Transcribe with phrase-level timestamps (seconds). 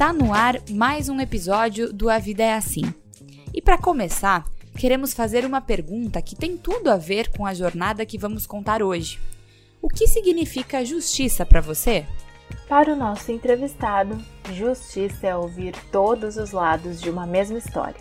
[0.00, 2.84] Está no ar mais um episódio do A Vida é Assim.
[3.52, 4.46] E para começar,
[4.78, 8.82] queremos fazer uma pergunta que tem tudo a ver com a jornada que vamos contar
[8.82, 9.20] hoje.
[9.82, 12.06] O que significa justiça para você?
[12.66, 14.18] Para o nosso entrevistado,
[14.54, 18.00] justiça é ouvir todos os lados de uma mesma história.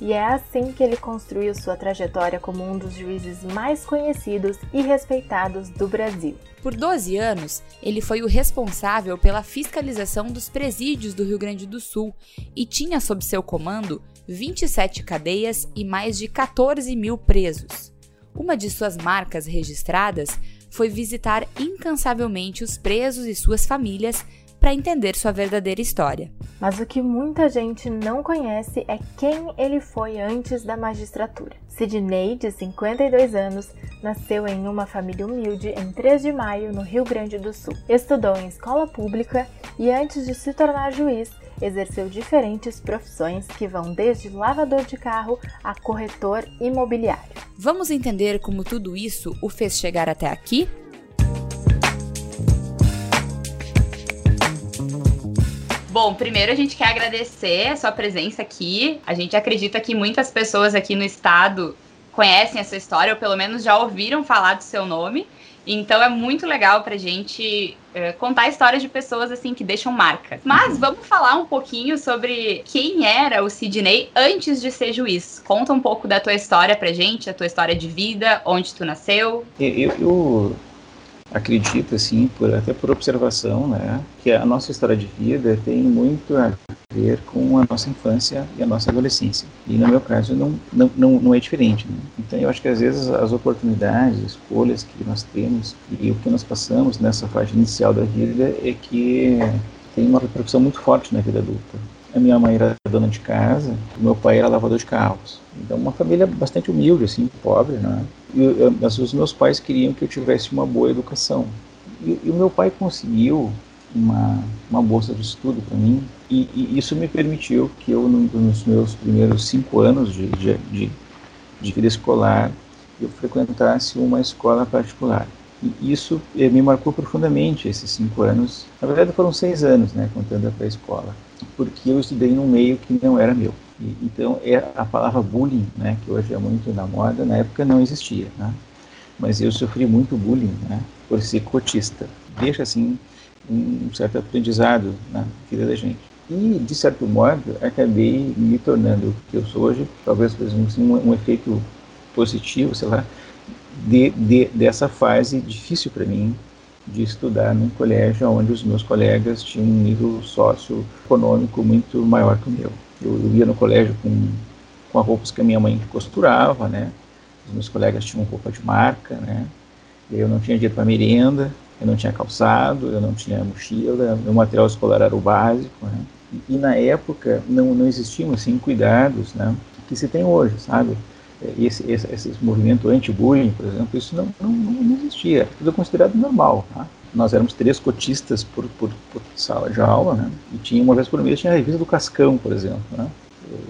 [0.00, 4.82] E é assim que ele construiu sua trajetória como um dos juízes mais conhecidos e
[4.82, 6.36] respeitados do Brasil.
[6.62, 11.80] Por 12 anos, ele foi o responsável pela fiscalização dos presídios do Rio Grande do
[11.80, 12.14] Sul
[12.54, 17.92] e tinha sob seu comando 27 cadeias e mais de 14 mil presos.
[18.34, 20.38] Uma de suas marcas registradas
[20.70, 24.24] foi visitar incansavelmente os presos e suas famílias
[24.62, 26.30] para entender sua verdadeira história.
[26.60, 31.56] Mas o que muita gente não conhece é quem ele foi antes da magistratura.
[31.66, 33.68] Sidney, de 52 anos,
[34.00, 37.74] nasceu em uma família humilde em 3 de maio, no Rio Grande do Sul.
[37.88, 43.92] Estudou em escola pública e, antes de se tornar juiz, exerceu diferentes profissões que vão
[43.92, 47.32] desde lavador de carro a corretor imobiliário.
[47.58, 50.68] Vamos entender como tudo isso o fez chegar até aqui?
[55.92, 58.98] Bom, primeiro a gente quer agradecer a sua presença aqui.
[59.06, 61.76] A gente acredita que muitas pessoas aqui no estado
[62.12, 65.26] conhecem a sua história, ou pelo menos já ouviram falar do seu nome.
[65.66, 70.40] Então é muito legal pra gente é, contar histórias de pessoas assim que deixam marca.
[70.42, 75.42] Mas vamos falar um pouquinho sobre quem era o Sidney antes de ser juiz.
[75.44, 78.82] Conta um pouco da tua história pra gente, a tua história de vida, onde tu
[78.86, 79.44] nasceu.
[79.60, 80.56] Eu, eu
[81.32, 86.36] acredito, assim, por, até por observação, né, que a nossa história de vida tem muito
[86.36, 86.52] a
[86.94, 89.48] ver com a nossa infância e a nossa adolescência.
[89.66, 91.86] E no meu caso não, não, não, é diferente.
[91.88, 91.96] Né?
[92.18, 96.28] Então eu acho que às vezes as oportunidades, escolhas que nós temos e o que
[96.28, 99.38] nós passamos nessa faixa inicial da vida é que
[99.94, 101.78] tem uma repercussão muito forte na vida adulta.
[102.14, 105.40] A minha mãe era dona de casa, meu pai era lavador de carros.
[105.56, 108.04] Então, uma família bastante humilde, assim, pobre, né?
[108.34, 111.46] E eu, os meus pais queriam que eu tivesse uma boa educação.
[112.02, 113.50] E, e o meu pai conseguiu
[113.94, 114.38] uma,
[114.70, 118.94] uma bolsa de estudo para mim, e, e, isso me permitiu que eu, nos meus
[118.94, 120.90] primeiros cinco anos de, de, de,
[121.60, 122.50] de vida escolar,
[123.00, 125.26] eu frequentasse uma escola particular.
[125.62, 128.66] E isso eh, me marcou profundamente, esses cinco anos.
[128.80, 131.14] Na verdade, foram seis anos, né, contando a pré-escola
[131.56, 133.52] porque eu estudei num meio que não era meu.
[133.80, 137.64] E, então, é a palavra bullying, né, que hoje é muito na moda, na época
[137.64, 138.52] não existia, né?
[139.18, 142.08] Mas eu sofri muito bullying, né, por ser cotista.
[142.38, 142.98] Deixa, assim,
[143.50, 145.98] um certo aprendizado na vida da gente.
[146.30, 151.08] E, de certo modo, acabei me tornando o que eu sou hoje, talvez assim, um,
[151.08, 151.60] um efeito
[152.14, 153.04] positivo, sei lá,
[153.86, 156.34] de, de, dessa fase difícil para mim,
[156.86, 162.48] de estudar num colégio onde os meus colegas tinham um nível socioeconômico muito maior que
[162.48, 162.72] o meu.
[163.00, 164.28] Eu, eu ia no colégio com,
[164.90, 166.90] com as roupas que a minha mãe costurava, né?
[167.46, 169.46] Os meus colegas tinham roupa de marca, né?
[170.10, 171.50] Eu não tinha dinheiro para merenda,
[171.80, 175.98] eu não tinha calçado, eu não tinha mochila, meu material escolar era o básico, né?
[176.32, 179.54] E, e na época não, não existiam assim cuidados, né?
[179.88, 180.96] Que se tem hoje, sabe?
[181.58, 186.64] Esse, esse, esse movimento anti-bullying, por exemplo, isso não, não, não existia, tudo considerado normal.
[186.74, 186.86] Tá?
[187.14, 190.30] Nós éramos três cotistas por, por, por, sala de aula, né?
[190.52, 193.08] e tinha uma vez por mês tinha a revista do Cascão, por exemplo, né?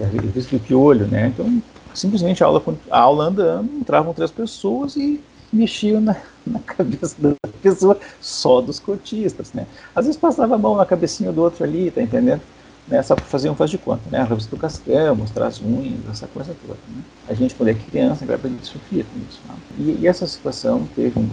[0.01, 1.27] a revista do Piolho, né?
[1.27, 1.61] então
[1.93, 7.33] simplesmente a aula, a aula andando, entravam três pessoas e mexiam na, na cabeça da
[7.61, 9.65] pessoa só dos cotistas, né?
[9.95, 12.41] Às vezes passava a mão na cabecinha do outro ali, tá entendendo?
[12.87, 15.61] Né, só para fazer um faz de conta, né, a revista do Castel, mostrar as
[15.61, 16.77] unhas, essa coisa toda.
[16.89, 17.01] Né.
[17.27, 19.39] A gente, quando é criança, grava de sofria com isso.
[19.47, 19.55] Né.
[19.79, 21.29] E, e, essa situação teve um,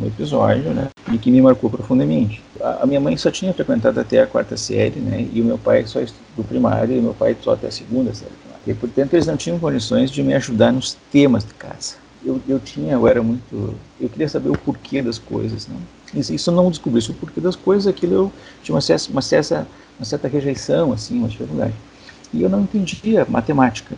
[0.00, 2.42] um, episódio, né, e que me marcou profundamente.
[2.60, 5.58] A, a, minha mãe só tinha frequentado até a quarta série, né, e o meu
[5.58, 6.00] pai só
[6.36, 8.32] do primário, e meu pai só até a segunda série.
[8.66, 11.96] E, portanto, eles não tinham condições de me ajudar nos temas de casa.
[12.24, 15.76] Eu, eu tinha, eu era muito, eu queria saber o porquê das coisas, né.
[16.14, 18.32] Isso eu não descobri, isso o porquê das coisas, aquilo eu
[18.62, 19.66] tinha uma certa, uma certa
[19.98, 21.74] uma certa rejeição, assim, uma dificuldade.
[22.32, 23.96] E eu não entendia matemática.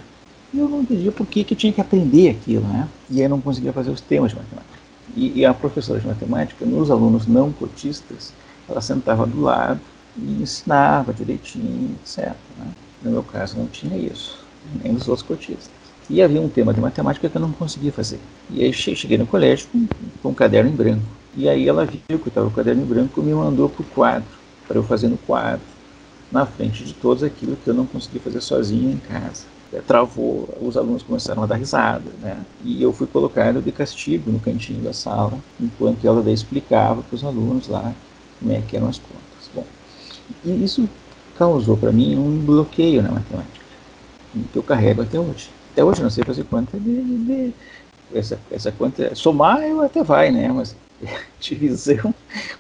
[0.53, 2.89] E eu não entendia por que, que tinha que aprender aquilo, né?
[3.11, 4.77] E aí não conseguia fazer os temas de matemática.
[5.17, 8.33] E, e a professora de matemática, nos alunos não cotistas,
[8.69, 9.81] ela sentava do lado
[10.17, 12.35] e ensinava direitinho, etc.
[12.59, 12.67] Né?
[13.03, 14.45] No meu caso não tinha isso,
[14.83, 15.71] nem nos outros cotistas.
[16.09, 18.21] E havia um tema de matemática que eu não conseguia fazer.
[18.51, 19.87] E aí cheguei no colégio com,
[20.23, 21.03] com um caderno em branco.
[21.37, 23.69] E aí ela viu que eu estava com o caderno em branco e me mandou
[23.69, 24.29] para o quadro,
[24.67, 25.61] para eu fazer no quadro
[26.31, 29.45] na frente de todos aquilo que eu não consegui fazer sozinho em casa.
[29.73, 32.39] É, travou, os alunos começaram a dar risada, né?
[32.65, 37.25] E eu fui colocado de castigo no cantinho da sala, enquanto ela explicava para os
[37.25, 37.93] alunos lá
[38.39, 39.51] como é que eram as contas.
[39.55, 39.65] Bom,
[40.45, 40.89] e isso
[41.37, 43.65] causou para mim um bloqueio na matemática,
[44.53, 45.51] que eu carrego até hoje.
[45.73, 47.55] Até hoje não sei fazer conta de, de
[48.15, 50.49] essa, essa conta, somar eu até vai, né?
[50.49, 50.77] Mas
[51.41, 52.15] divisão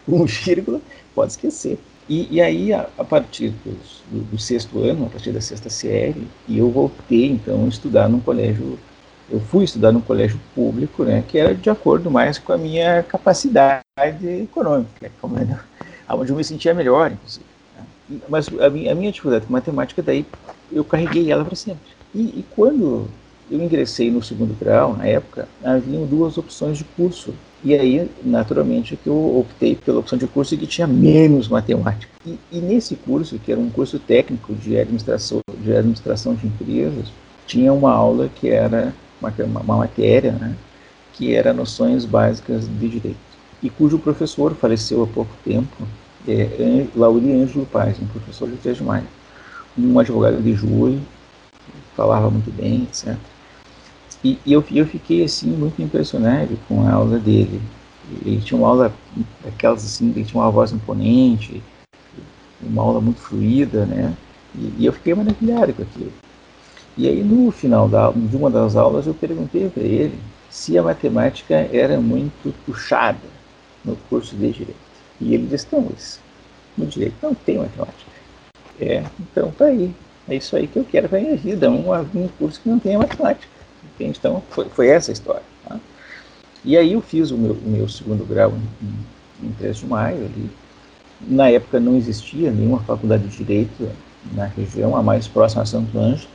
[0.05, 0.81] com vírgula,
[1.15, 1.79] pode esquecer.
[2.09, 5.69] E, e aí, a, a partir dos, do, do, sexto ano, a partir da sexta
[5.69, 8.79] série, eu voltei, então, a estudar num colégio,
[9.29, 13.03] eu fui estudar num colégio público, né, que era de acordo mais com a minha
[13.03, 13.83] capacidade
[14.43, 15.65] econômica, né, como era,
[16.11, 17.45] onde eu me sentia melhor, inclusive.
[17.77, 18.19] Né.
[18.29, 20.25] Mas a minha, a minha dificuldade com matemática, daí,
[20.71, 21.91] eu carreguei ela para sempre.
[22.15, 23.09] E, e quando
[23.51, 27.35] eu ingressei no segundo grau, na época, haviam duas opções de curso
[27.67, 32.13] e aí, naturalmente, que eu optei pela opção de curso que tinha menos matemática.
[32.25, 37.09] E, e, nesse curso, que era um curso técnico de administração de, administração de empresas,
[37.45, 39.33] tinha uma aula que era uma,
[39.65, 40.55] uma matéria, né,
[41.15, 43.19] que era noções básicas de direito.
[43.61, 45.89] E cujo professor faleceu há pouco tempo,
[46.29, 49.09] é Lauri Ângelo Paz, um professor de 3 de maio.
[49.77, 51.03] Um advogado de júri,
[51.97, 53.17] falava muito bem, etc.
[54.25, 57.61] E, e eu, eu fiquei assim muito impressionado com a aula dele.
[58.25, 58.93] Ele tinha uma aula
[59.45, 61.63] daquelas assim, ele tinha uma voz imponente,
[62.63, 64.15] uma aula muito fluida, né?
[64.55, 66.13] E, e eu fiquei maravilhado com aquilo.
[66.97, 70.19] E aí no final da, de uma das aulas eu perguntei para ele
[70.51, 73.19] se a matemática era muito puxada
[73.85, 74.87] no curso de direito.
[75.21, 76.21] E ele disse, não, mas
[76.77, 78.11] no direito não tem matemática.
[78.81, 79.95] É, então tá aí.
[80.29, 82.99] É isso aí que eu quero para minha vida, um, um curso que não tenha
[82.99, 83.47] matemática.
[83.97, 84.19] Entende?
[84.19, 85.43] Então, foi, foi essa a história.
[85.67, 85.79] Tá?
[86.65, 88.53] E aí eu fiz o meu, o meu segundo grau
[89.43, 90.19] em, em 3 de maio.
[90.19, 90.51] Ali.
[91.23, 93.89] Na época não existia nenhuma faculdade de Direito
[94.33, 96.29] na região, a mais próxima a Santo Ângelo,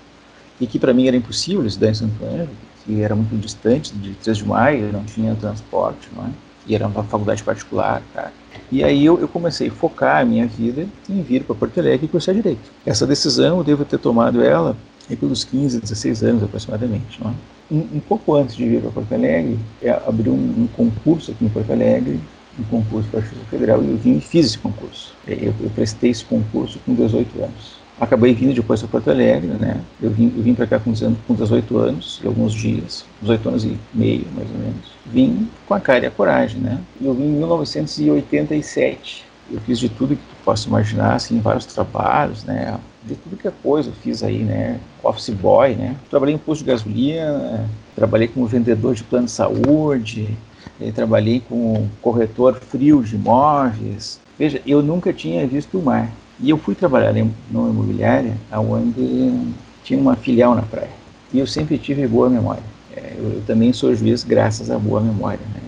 [0.60, 2.50] e que para mim era impossível estudar em Santo Ângelo,
[2.84, 6.30] que era muito distante de 3 de maio, não tinha transporte, não é?
[6.66, 8.32] e era uma faculdade particular, tá?
[8.72, 12.06] E aí eu, eu, comecei a focar a minha vida em vir para Porto Alegre
[12.06, 12.72] e cursar Direito.
[12.86, 14.76] Essa decisão eu devo ter tomado ela
[15.12, 17.20] e pelos 15, 16 anos aproximadamente.
[17.24, 17.28] É?
[17.72, 21.46] um, um, pouco antes de vir para Porto Alegre, é, abriu um, um, concurso aqui
[21.46, 22.20] em Porto Alegre,
[22.60, 25.14] um concurso para a Justiça Federal, e eu vim e fiz esse concurso.
[25.28, 27.82] É, eu, eu, prestei esse concurso com 18 anos.
[28.00, 29.80] Acabei vindo depois para Porto Alegre, né?
[30.02, 33.78] Eu vim, eu vim para cá com 18 anos e alguns dias, 18 anos e
[33.94, 34.92] meio, mais ou menos.
[35.06, 36.80] Vim com a cara e a coragem, né?
[37.00, 42.44] Eu vim em 1987 eu fiz de tudo que tu possa imaginar, assim, vários trabalhos,
[42.44, 42.80] né?
[43.04, 44.80] De tudo que é coisa eu fiz aí, né?
[45.04, 45.96] Office boy, né?
[46.10, 50.38] Trabalhei em posto de gasolina, trabalhei como vendedor de plano de saúde,
[50.80, 54.20] eh, trabalhei como corretor frio de imóveis.
[54.38, 56.12] Veja, eu nunca tinha visto o mar.
[56.40, 59.54] E eu fui trabalhar em uma imobiliária onde
[59.84, 60.90] tinha uma filial na praia.
[61.34, 62.64] E eu sempre tive boa memória.
[62.96, 65.62] É, eu, eu, também sou juiz graças à boa memória, né?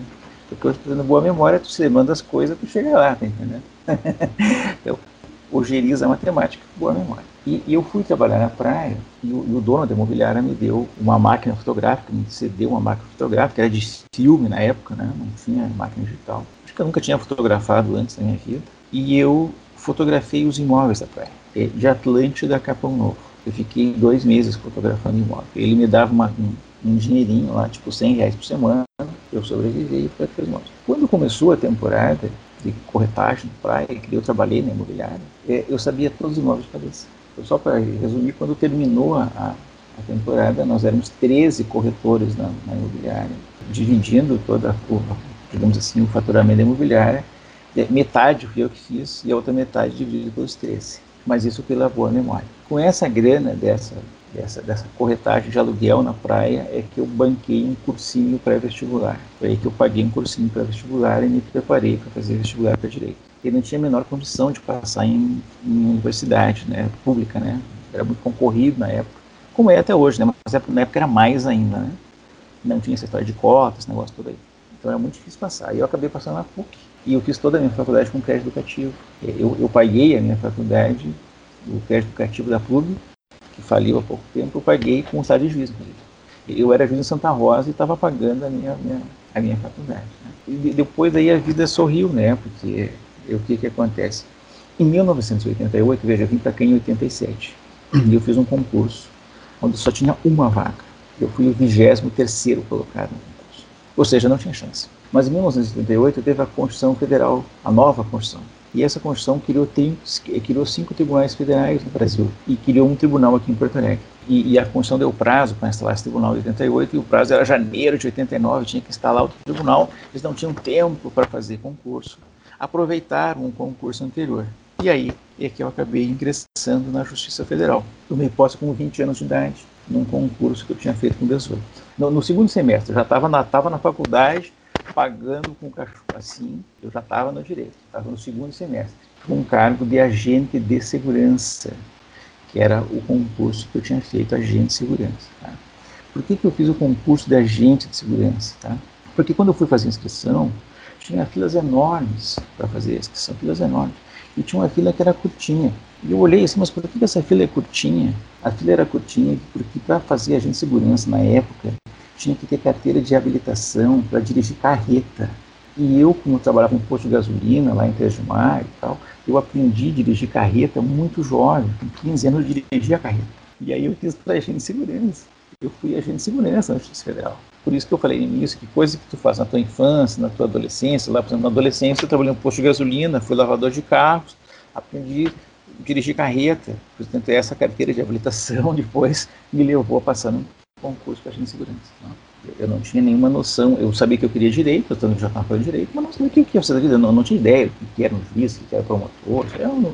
[0.48, 3.62] Porque eu tendo boa memória, tu se lembra das coisas, tu chega lá, tá entendendo?
[4.82, 4.98] então,
[5.54, 7.24] ogeriza matemática, boa memória.
[7.46, 10.54] E, e, eu fui trabalhar na praia e o, e o, dono da imobiliária me
[10.54, 15.10] deu uma máquina fotográfica, me cedeu uma máquina fotográfica, era de filme na época, né?
[15.16, 16.44] não tinha máquina digital.
[16.64, 18.62] Acho que eu nunca tinha fotografado antes na minha vida.
[18.90, 23.16] E eu fotografei os imóveis da praia, é, de Atlântida a Capão Novo.
[23.46, 25.48] Eu fiquei dois meses fotografando imóveis.
[25.54, 26.32] Ele me dava uma,
[26.84, 28.84] um, dinheirinho lá, tipo 100 reais por semana,
[29.32, 30.70] eu sobrevivi e fui imóveis.
[30.86, 32.30] Quando começou a temporada,
[32.64, 36.66] de corretagem de praia, que eu trabalhei na imobiliária, é, eu sabia todos os imóveis
[36.66, 37.06] de cabeça.
[37.36, 39.54] Eu só para resumir, quando terminou a, a,
[40.06, 43.30] temporada, nós éramos 13 corretores na, na imobiliária,
[43.70, 45.00] dividindo toda o,
[45.52, 47.24] digamos assim, o faturamento da imobiliária.
[47.90, 51.00] Metade fui eu que fiz e a outra metade dividida pelos 13.
[51.26, 52.46] Mas isso pela boa memória.
[52.68, 53.94] Com essa grana dessa
[54.34, 59.18] dessa, dessa corretagem de aluguel na praia é que eu banquei um cursinho pré-vestibular.
[59.38, 62.90] Foi aí que eu paguei um cursinho pré-vestibular e me preparei para fazer vestibular para
[62.90, 63.16] direito.
[63.44, 67.60] Eu não tinha a menor condição de passar em, em universidade né, pública, né?
[67.92, 69.20] Era muito concorrido na época,
[69.52, 70.24] como é até hoje, né?
[70.26, 71.90] Mas na época era mais ainda, né?
[72.64, 74.36] Não tinha essa história de cotas, esse negócio todo aí.
[74.78, 75.74] Então era muito difícil passar.
[75.74, 76.68] E eu acabei passando na PUC.
[77.06, 78.92] E eu fiz toda a minha faculdade com crédito educativo.
[79.22, 81.06] Eu, eu paguei a minha faculdade,
[81.68, 82.96] o crédito educativo da PUC,
[83.54, 85.72] que faliu há pouco tempo, eu paguei com o estado de juiz.
[86.48, 89.00] Eu era juiz em Santa Rosa e estava pagando a minha, minha,
[89.34, 90.04] a minha faculdade.
[90.24, 90.30] Né?
[90.46, 92.36] E depois aí a vida sorriu, né?
[92.36, 92.90] Porque
[93.28, 94.24] o que que acontece?
[94.78, 97.54] Em 1988, veja, eu vim para cá em 87,
[98.06, 99.08] e eu fiz um concurso
[99.62, 100.84] onde só tinha uma vaga.
[101.20, 103.66] Eu fui o 23 terceiro colocado no concurso.
[103.96, 104.88] Ou seja, não tinha chance.
[105.12, 108.42] Mas em 1988 teve a Constituição Federal, a nova Constituição,
[108.74, 109.68] e essa Constituição criou,
[110.42, 114.00] criou cinco tribunais federais no Brasil e criou um tribunal aqui em Porto Alegre.
[114.28, 117.34] E, e a Constituição deu prazo para instalar esse tribunal em 88 e o prazo
[117.34, 119.90] era janeiro de 89, tinha que instalar outro tribunal.
[120.12, 122.18] Eles não tinham tempo para fazer concurso.
[122.58, 124.46] Aproveitaram um concurso anterior.
[124.82, 127.84] E aí e que eu acabei ingressando na Justiça Federal.
[128.08, 131.60] Tomei posse com 20 anos de idade, num concurso que eu tinha feito com 18.
[131.98, 134.52] No, no segundo semestre, já estava na, na faculdade,
[134.92, 139.44] pagando com cachorro assim, eu já estava no direito, estava no segundo semestre, com um
[139.44, 141.72] cargo de agente de segurança,
[142.50, 145.28] que era o concurso que eu tinha feito, agente de segurança.
[145.40, 145.52] Tá?
[146.12, 148.54] Por que, que eu fiz o concurso de agente de segurança?
[148.60, 148.76] Tá?
[149.16, 150.52] Porque quando eu fui fazer a inscrição,
[151.00, 153.94] tinha filas enormes para fazer a inscrição, filas enormes.
[154.36, 155.72] E tinha uma fila que era curtinha.
[156.02, 158.14] E eu olhei assim, mas por que essa fila é curtinha?
[158.42, 161.72] A fila era curtinha porque para fazer agente de segurança na época,
[162.16, 165.30] tinha que ter carteira de habilitação para dirigir carreta.
[165.76, 167.94] E eu, como trabalhava em posto de gasolina lá em
[168.26, 172.98] Maio e tal, eu aprendi a dirigir carreta muito jovem, com 15 anos eu dirigia
[172.98, 173.24] carreta.
[173.60, 175.26] E aí eu quis para agente de segurança.
[175.60, 177.38] Eu fui agente de segurança na Justiça Federal.
[177.64, 180.28] Por isso que eu falei início que coisa que tu faz na tua infância, na
[180.28, 183.70] tua adolescência, lá por exemplo, na adolescência eu trabalhei em posto de gasolina, fui lavador
[183.70, 184.36] de carros,
[184.74, 190.32] aprendi a dirigir carreta, portanto essa carteira de habilitação depois me levou a passar
[190.84, 191.78] concurso para agente de segurança.
[192.02, 192.10] Não?
[192.58, 195.64] Eu não tinha nenhuma noção, eu sabia que eu queria direito, eu já estava fazendo
[195.64, 197.86] direito, mas não sabia o que ia fazer da vida, não, não tinha ideia do
[197.96, 199.92] que era um juiz, o que era promotor, eu não,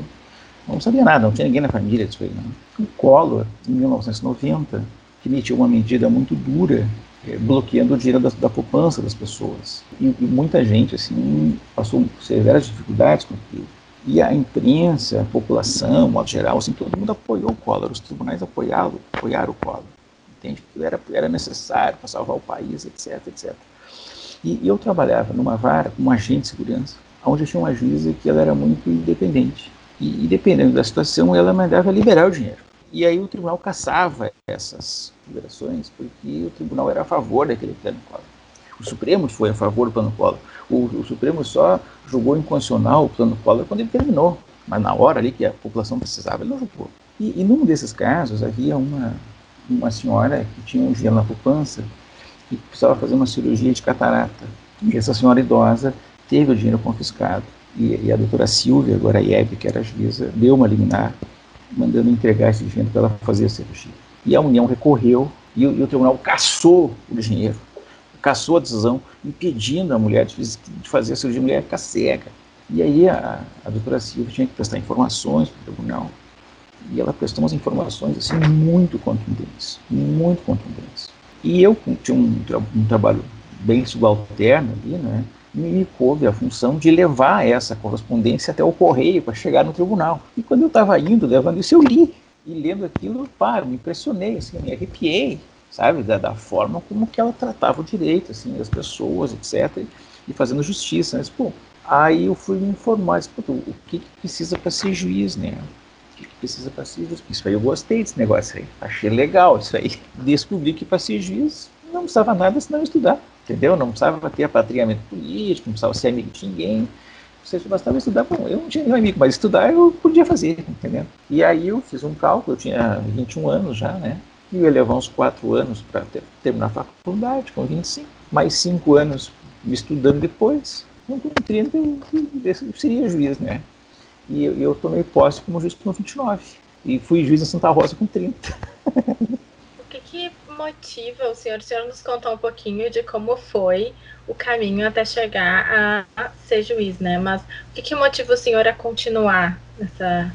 [0.66, 2.32] não sabia nada, não tinha ninguém na família disso aí.
[2.35, 2.85] Não.
[2.85, 4.85] O Collor, em 1990,
[5.23, 6.88] que emitiu uma medida muito dura
[7.28, 9.85] é, bloqueando o dinheiro da, da poupança das pessoas.
[10.00, 13.66] E, e, muita gente assim passou severas dificuldades com aquilo.
[14.06, 18.42] E a imprensa, a população, modo geral, assim, todo mundo apoiou o Collor, os tribunais
[18.42, 19.85] apoiaram, apoiaram o Collor.
[20.40, 20.62] Entende?
[20.73, 23.52] Que era, era necessário para salvar o país, etc, etc.
[24.42, 28.28] E, e eu trabalhava numa vara como agente de segurança, onde tinha uma juíza que
[28.28, 29.70] ela era muito independente.
[30.00, 32.70] E, e dependendo da situação, ela mandava liberar o dinheiro.
[32.90, 37.99] E aí o tribunal caçava essas liberações porque o tribunal era a favor daquele plano
[38.09, 38.25] Collor.
[38.80, 40.38] O Supremo foi a favor do plano Collor.
[40.68, 41.78] O, o Supremo só
[42.09, 44.38] julgou inconstitucional o plano Collor quando ele terminou.
[44.66, 46.90] Mas na hora ali que a população precisava, ele não julgou.
[47.18, 49.14] E, e num desses casos havia uma,
[49.72, 51.84] uma senhora que tinha um gelo na poupança
[52.50, 54.46] e precisava fazer uma cirurgia de catarata.
[54.82, 55.94] E essa senhora idosa
[56.28, 57.44] teve o dinheiro confiscado.
[57.76, 61.14] E, e a doutora Silvia, IEB, que era juíza, deu uma liminar
[61.76, 63.92] mandando entregar esse dinheiro para ela fazer a cirurgia.
[64.26, 67.56] E a União recorreu e, e o tribunal caçou o dinheiro,
[68.20, 71.40] caçou a decisão, impedindo a mulher de, de fazer a cirurgia.
[71.40, 72.26] A mulher ficar cega.
[72.68, 76.10] E aí a, a doutora Silva tinha que prestar informações para o tribunal.
[76.92, 81.10] E ela prestou umas informações assim muito contundentes, muito contundentes.
[81.42, 82.40] E eu tinha um,
[82.75, 83.25] um trabalho
[83.60, 85.25] bem subalterno ali, né?
[85.52, 90.20] me coube a função de levar essa correspondência até o correio para chegar no tribunal.
[90.37, 92.14] E quando eu estava indo, levando isso, eu li.
[92.46, 95.38] E lendo aquilo, paro, me impressionei, assim, me arrepiei,
[95.70, 99.84] sabe, da, da, forma como que ela tratava o direito, assim, das pessoas, etc.,
[100.26, 101.18] e fazendo justiça.
[101.18, 101.52] Mas, pô,
[101.84, 105.58] aí eu fui me informar, disse, o que, que precisa para ser juiz, né?
[106.26, 107.22] Que, precisa para ser juiz?
[107.28, 109.92] Isso aí eu gostei desse negócio aí, achei legal isso aí.
[110.14, 113.76] Descobri que para ser juiz não precisava nada senão estudar entendeu?
[113.76, 116.88] Não precisava ter apadrinhamento político, não precisava ser amigo de ninguém.
[117.44, 118.24] Você bastava estudar.
[118.24, 121.04] Bom, eu não tinha nenhum amigo, mas estudar eu podia fazer, entendeu?
[121.28, 124.18] E aí eu fiz um cálculo, eu tinha 21 anos já, né?
[124.52, 128.06] E eu ia levar uns 4 anos para ter, terminar a faculdade, com 25.
[128.30, 129.32] Mais 5 anos
[129.64, 130.86] me estudando depois.
[131.06, 131.98] Com 30 eu,
[132.44, 133.60] eu seria juiz, né?
[134.30, 136.42] E eu, eu tomei posse como juiz com 29.
[136.84, 138.56] E fui juiz em Santa Rosa com 30.
[138.87, 143.92] o que, que motiva o senhor, o senhor nos contar um pouquinho de como foi
[144.26, 147.18] o caminho até chegar a ser juiz, né?
[147.18, 150.32] Mas o que, que motiva o senhor a continuar essa,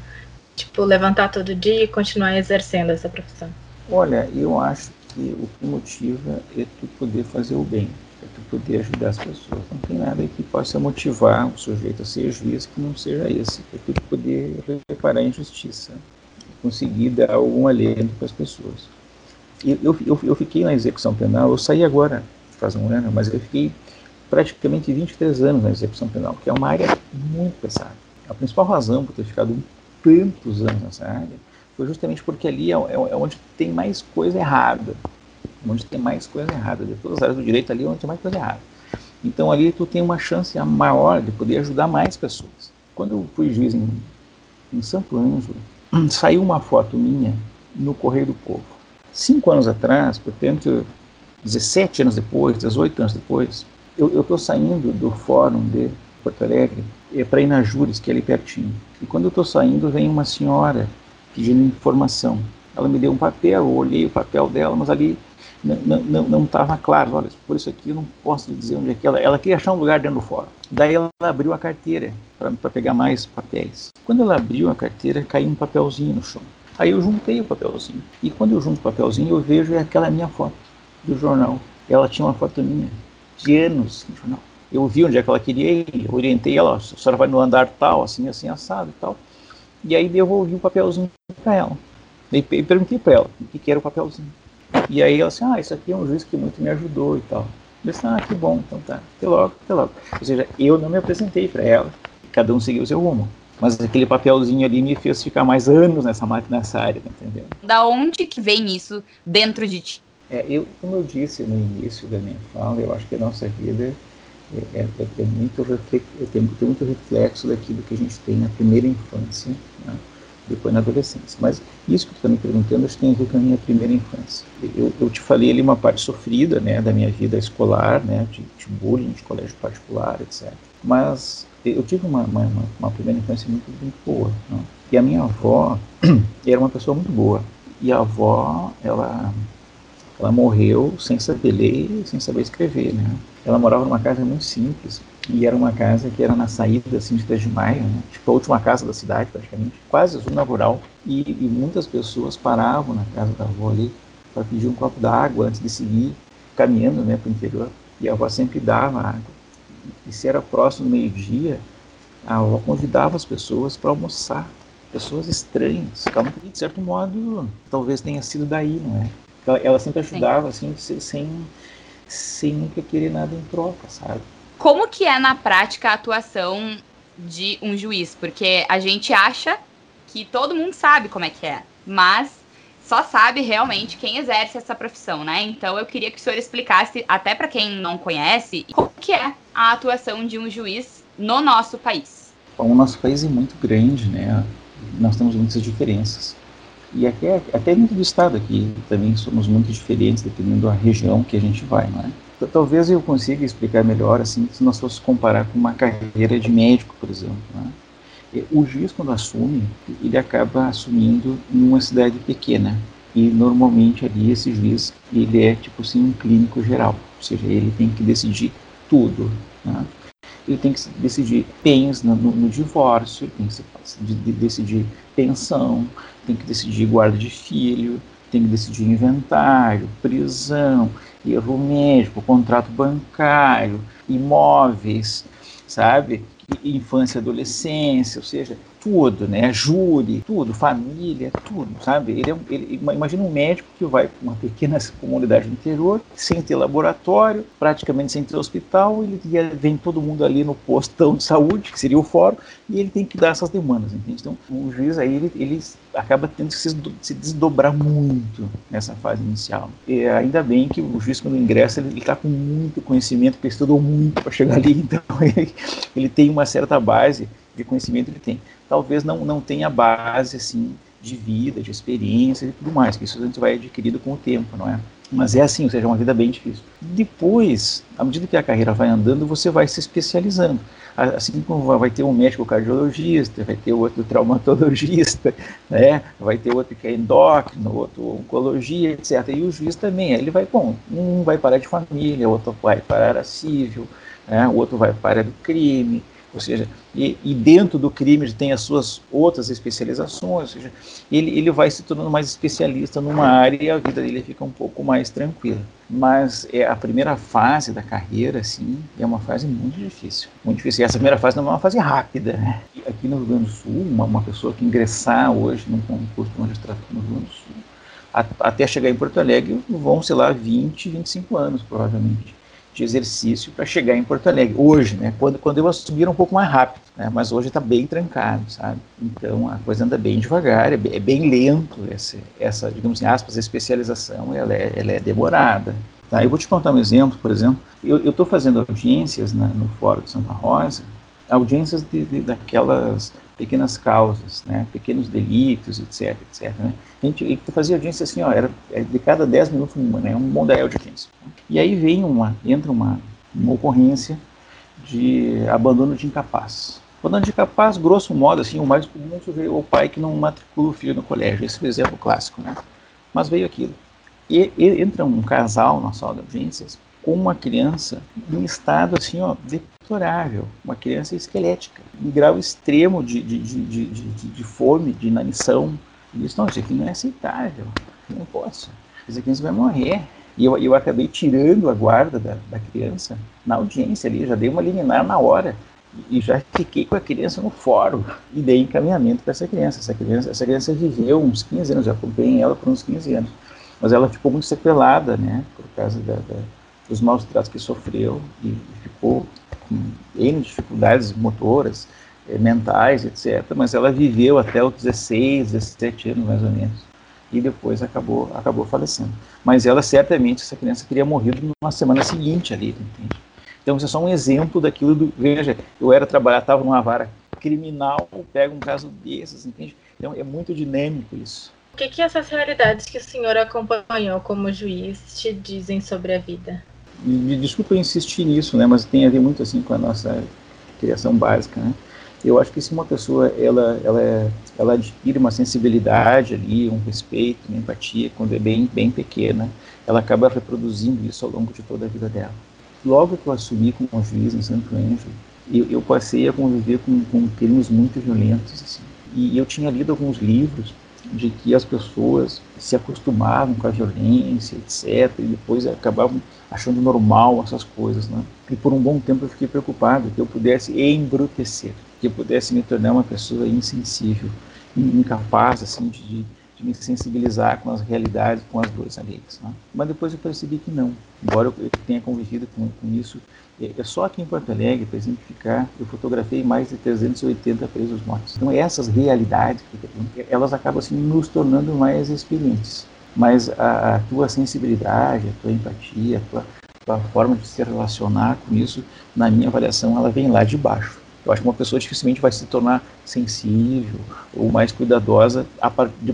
[0.54, 3.48] tipo, levantar todo dia e continuar exercendo essa profissão?
[3.90, 7.88] Olha, eu acho que o que motiva é tu poder fazer o bem,
[8.50, 9.62] poder ajudar as pessoas.
[9.70, 13.62] Não tem nada que possa motivar o sujeito a ser juiz que não seja esse,
[13.74, 15.92] é tu poder reparar a injustiça,
[16.62, 18.96] conseguir dar algum alento para as pessoas
[19.64, 22.22] eu, eu, eu fiquei na execução penal, eu saí agora,
[22.52, 23.72] faz um ano, mas eu fiquei
[24.28, 27.94] praticamente 23 anos na execução penal, que é uma área muito pesada.
[28.28, 29.56] A principal razão por ter ficado
[30.02, 34.38] tantos anos nessa área foi justamente porque ali é, é, é onde tem mais coisa
[34.38, 34.94] errada.
[35.68, 36.84] Onde tem mais coisa errada.
[36.84, 38.60] De todas as áreas do direito, ali é onde tem mais coisa errada.
[39.24, 42.72] Então ali tu tem uma chance maior de poder ajudar mais pessoas.
[42.94, 43.88] Quando eu fui juiz em,
[44.72, 45.56] em Santo Ângelo,
[46.10, 47.34] saiu uma foto minha
[47.74, 48.76] no Correio do Povo
[49.16, 50.84] Cinco anos atrás, portanto,
[51.42, 53.64] 17 anos depois, 18 anos depois,
[53.96, 55.88] eu estou saindo do fórum de
[56.22, 58.74] Porto Alegre é, para ir na Júris, que é ali pertinho.
[59.00, 60.86] E quando eu estou saindo, vem uma senhora
[61.34, 62.38] pedindo informação.
[62.76, 65.16] Ela me deu um papel, eu olhei o papel dela, mas ali
[65.66, 67.14] não estava claro.
[67.14, 69.18] Olha, por isso aqui eu não posso dizer onde é que ela.
[69.18, 70.48] Ela queria achar um lugar dentro do fórum.
[70.70, 73.90] Daí ela abriu a carteira para pegar mais papéis.
[74.04, 76.42] Quando ela abriu a carteira, caiu um papelzinho no chão.
[76.78, 78.02] Aí eu juntei o papelzinho.
[78.22, 80.54] E quando eu junto o papelzinho, eu vejo é aquela minha foto
[81.04, 81.58] do jornal.
[81.88, 82.88] Ela tinha uma foto minha
[83.38, 84.40] de anos no jornal.
[84.70, 87.68] Eu vi onde é que ela queria ir, orientei ela, a senhora vai no andar
[87.68, 89.16] tal, assim, assim, assado e tal.
[89.84, 91.10] E aí devolvi o papelzinho
[91.42, 91.72] para ela.
[92.32, 94.28] E perguntei para ela o que, que era o papelzinho.
[94.88, 97.20] E aí ela disse, ah, isso aqui é um juiz que muito me ajudou e
[97.22, 97.42] tal.
[97.84, 99.92] Eu disse, ah, que bom, então tá, até logo, até logo.
[100.20, 101.92] Ou seja, eu não me apresentei para ela,
[102.32, 103.28] cada um seguiu o seu rumo.
[103.60, 107.44] Mas aquele papelzinho ali me fez ficar mais anos nessa máquina, nessa área, entendeu?
[107.62, 110.00] Da onde que vem isso dentro de ti?
[110.30, 113.48] É, eu, como eu disse no início da minha fala, eu acho que a nossa
[113.48, 113.94] vida
[114.74, 114.86] é, é,
[115.18, 116.00] é muito, tem,
[116.32, 119.52] tem muito reflexo daquilo que a gente tem na primeira infância.
[120.48, 121.38] Depois na adolescência.
[121.40, 123.58] Mas isso que tu está me perguntando, acho que tem a ver com a minha
[123.58, 124.46] primeira infância.
[124.76, 128.42] Eu, eu te falei ali uma parte sofrida, né, da minha vida escolar, né, de,
[128.42, 130.52] de bullying, de colégio particular, etc.
[130.82, 134.30] Mas eu tive uma, uma, uma primeira infância muito, muito boa.
[134.48, 134.58] Né?
[134.92, 135.78] E a minha avó
[136.46, 137.42] era uma pessoa muito boa.
[137.80, 139.32] E a avó, ela,
[140.18, 143.04] ela morreu sem saber ler sem saber escrever, né?
[143.44, 147.16] Ela morava numa casa muito simples, e era uma casa que era na saída assim,
[147.16, 148.02] de 3 de maio, né?
[148.10, 150.80] tipo a última casa da cidade praticamente, quase zona rural.
[151.04, 153.90] E, e muitas pessoas paravam na casa da avó ali
[154.32, 156.12] para pedir um copo d'água antes de seguir
[156.56, 157.68] caminhando né, para o interior.
[158.00, 159.36] E a avó sempre dava água.
[160.06, 161.58] E se era próximo do meio-dia,
[162.26, 164.48] a avó convidava as pessoas para almoçar.
[164.92, 166.04] Pessoas estranhas.
[166.06, 169.08] Calma que, de certo modo, talvez tenha sido daí, não é?
[169.46, 170.72] Ela, ela sempre ajudava, Sim.
[170.72, 171.28] assim, sem,
[172.08, 174.20] sem nunca querer nada em troca, sabe?
[174.58, 176.78] Como que é na prática a atuação
[177.18, 178.16] de um juiz?
[178.18, 179.58] Porque a gente acha
[180.06, 182.30] que todo mundo sabe como é que é, mas
[182.82, 185.42] só sabe realmente quem exerce essa profissão, né?
[185.42, 189.34] Então eu queria que o senhor explicasse, até para quem não conhece, como que é
[189.54, 192.32] a atuação de um juiz no nosso país.
[192.56, 194.44] Bom, o nosso país é muito grande, né?
[194.98, 196.36] Nós temos muitas diferenças.
[196.94, 201.36] E até, até dentro do estado aqui também somos muito diferentes, dependendo da região que
[201.36, 202.10] a gente vai, não é?
[202.52, 206.94] Talvez eu consiga explicar melhor, assim, se nós fosse comparar com uma carreira de médico,
[207.00, 207.36] por exemplo.
[207.54, 207.72] Né?
[208.52, 209.62] O juiz, quando assume,
[210.02, 212.76] ele acaba assumindo em uma cidade pequena.
[213.14, 217.72] E normalmente ali esse juiz, ele é tipo assim um clínico geral, ou seja, ele
[217.78, 218.52] tem que decidir
[218.90, 219.30] tudo.
[219.64, 219.86] Né?
[220.46, 225.86] Ele tem que decidir bens no, no, divórcio, tem que decidir pensão,
[226.26, 230.90] tem que decidir guarda de filho, tem que decidir inventário, prisão,
[231.34, 235.24] erro médico, contrato bancário, imóveis,
[235.66, 236.24] sabe?
[236.64, 238.56] Infância e adolescência, ou seja,
[238.86, 239.52] tudo, né?
[239.52, 242.12] Júri, tudo, família, tudo, sabe?
[242.12, 246.40] Ele, é, ele imagina um médico que vai para uma pequena comunidade do interior, sem
[246.40, 249.20] ter laboratório, praticamente sem ter hospital, ele
[249.54, 252.36] vem todo mundo ali no postão de saúde, que seria o fórum,
[252.70, 254.20] e ele tem que dar essas demandas, entende?
[254.20, 255.60] Então, o juiz aí, ele, ele
[255.92, 259.68] acaba tendo que se desdobrar muito nessa fase inicial.
[259.88, 263.80] E ainda bem que o juiz, quando ingressa, ele está com muito conhecimento, porque estudou
[263.80, 265.52] muito para chegar ali, então ele,
[265.96, 270.74] ele tem uma certa base de conhecimento, ele tem talvez não, não tenha base assim
[271.00, 274.16] de vida, de experiência e tudo mais, que isso a gente vai adquirindo com o
[274.16, 274.80] tempo, não é?
[275.10, 276.64] Mas é assim, ou seja, é uma vida bem difícil.
[276.80, 280.58] Depois, à medida que a carreira vai andando, você vai se especializando.
[280.96, 285.32] Assim como vai ter um médico cardiologista, vai ter outro traumatologista,
[285.70, 286.02] né?
[286.18, 289.28] vai ter outro que é endócrino, outro oncologia, etc.
[289.28, 293.20] E o juiz também, ele vai, bom, um vai para de família, outro vai para
[293.20, 293.86] a civil,
[294.26, 294.48] né?
[294.48, 296.02] o outro vai para do crime,
[296.34, 300.72] ou seja, e, e, dentro do crime tem as suas outras especializações, ou seja,
[301.10, 304.50] ele, ele vai se tornando mais especialista numa área e a vida dele fica um
[304.50, 305.60] pouco mais tranquila.
[305.88, 310.82] Mas é a primeira fase da carreira, assim, é uma fase muito difícil, muito difícil.
[310.82, 312.60] E essa primeira fase não é uma fase rápida, né?
[312.86, 316.40] Aqui no Rio Grande do Sul, uma, uma pessoa que ingressar hoje num concurso de
[316.40, 317.56] magistratura no Rio Grande do Sul,
[318.40, 322.34] até chegar em Porto Alegre, vão, sei lá, 20, 25 anos, provavelmente
[322.76, 324.54] de exercício para chegar em Porto Alegre.
[324.58, 325.14] Hoje, né?
[325.18, 327.10] Quando, quando eu assumi era um pouco mais rápido, né?
[327.12, 328.78] Mas hoje está bem trancado, sabe?
[329.00, 333.06] Então a coisa anda bem devagar, é bem, é bem lento essa, essa, digamos assim,
[333.06, 335.74] aspas, especialização, ela é, ela é demorada.
[336.10, 336.22] Tá?
[336.22, 337.58] Eu vou te contar um exemplo, por exemplo.
[337.82, 340.82] Eu estou fazendo audiências no Fórum de Santa Rosa,
[341.30, 346.52] audiências de, de, daquelas pequenas causas, né, pequenos delitos, etc, etc.
[346.58, 346.72] Né.
[347.02, 350.20] A gente fazia audiência assim, ó, era é de cada 10 minutos uma, né, um
[350.20, 351.10] modelo de audiência.
[351.48, 352.98] E aí vem uma, entra uma,
[353.34, 354.18] uma ocorrência
[354.84, 356.80] de abandono de incapaz.
[357.00, 360.70] Abandono de incapaz, grosso modo, assim, o mais comum é o pai que não matricula
[360.70, 361.44] o filho no colégio.
[361.44, 362.54] Esse é o exemplo clássico, né?
[363.14, 363.74] Mas veio aquilo.
[364.28, 369.20] E, e, entra um casal na sala de audiências com uma criança em estado assim,
[369.20, 375.06] ó, deplorável, uma criança esquelética, em grau extremo de, de, de, de, de fome, de
[375.06, 375.78] inanição.
[376.12, 377.66] E disse, não, isso aqui não é aceitável,
[378.10, 378.70] não posso,
[379.08, 380.02] essa criança vai morrer.
[380.36, 384.48] E eu, eu acabei tirando a guarda da, da criança na audiência ali, já dei
[384.48, 385.56] uma liminar na hora
[386.10, 389.78] e já fiquei com a criança no fórum e dei encaminhamento para essa criança.
[389.78, 390.30] Essa criança.
[390.30, 393.30] essa criança viveu uns 15 anos, já acompanhei ela por uns 15 anos,
[393.80, 396.36] mas ela ficou muito sequelada, né, por causa da, da,
[396.88, 399.26] dos maus tratos que sofreu e ficou
[399.68, 399.78] com
[400.14, 401.88] N dificuldades motoras,
[402.28, 403.44] eh, mentais, etc.
[403.54, 406.95] Mas ela viveu até os 16, 17 anos mais ou menos
[407.38, 409.10] e depois acabou acabou falecendo.
[409.44, 413.26] Mas ela certamente essa criança teria morrido na semana seguinte ali, entende?
[413.66, 415.12] Então, isso é só um exemplo daquilo do.
[415.18, 419.76] Veja, eu era trabalhar, estava numa vara criminal, pega um caso desses, entende?
[419.98, 421.52] Então, é muito dinâmico isso.
[421.74, 426.18] O que, que essas realidades que o senhor acompanhou como juiz te dizem sobre a
[426.18, 426.62] vida?
[427.00, 428.66] Me, desculpa eu insistir nisso, né?
[428.66, 430.22] Mas tem a ver muito assim com a nossa
[430.78, 431.74] criação básica, né?
[432.24, 437.40] Eu acho que se uma pessoa ela ela ela adquire uma sensibilidade ali, um respeito,
[437.48, 439.48] uma empatia quando é bem bem pequena,
[439.86, 442.32] ela acaba reproduzindo isso ao longo de toda a vida dela
[442.86, 445.12] logo que eu assumi como juiz em Santo Ângelo,
[445.52, 448.62] eu, eu, passei a conviver com, com crimes muito violentos.
[448.62, 448.82] Assim.
[449.14, 450.72] E eu tinha lido alguns livros
[451.12, 457.42] de que as pessoas se acostumavam com a violência, etc., e depois acabavam achando normal
[457.44, 458.08] essas coisas.
[458.08, 458.22] Né?
[458.50, 462.54] E por um bom tempo eu fiquei preocupado que eu pudesse embrutecer, que eu pudesse
[462.54, 464.30] me tornar uma pessoa insensível,
[464.76, 466.24] incapaz assim, de,
[466.56, 469.40] de me sensibilizar com as realidades, com as dores alheias.
[469.42, 469.50] Né?
[469.74, 470.92] Mas depois eu percebi que não.
[471.22, 473.20] Embora eu tenha convivido com, com isso,
[473.60, 478.04] é, é só aqui em Porto Alegre, para exemplificar, eu fotografei mais de 380 presos
[478.04, 478.36] mortos.
[478.36, 479.64] Então essas realidades,
[480.28, 482.86] elas acabam assim, nos tornando mais experientes.
[483.14, 487.62] Mas a, a tua sensibilidade, a tua empatia, a tua, a tua forma de se
[487.62, 491.05] relacionar com isso, na minha avaliação, ela vem lá de baixo.
[491.26, 493.98] Eu acho que uma pessoa dificilmente vai se tornar sensível
[494.34, 495.44] ou mais cuidadosa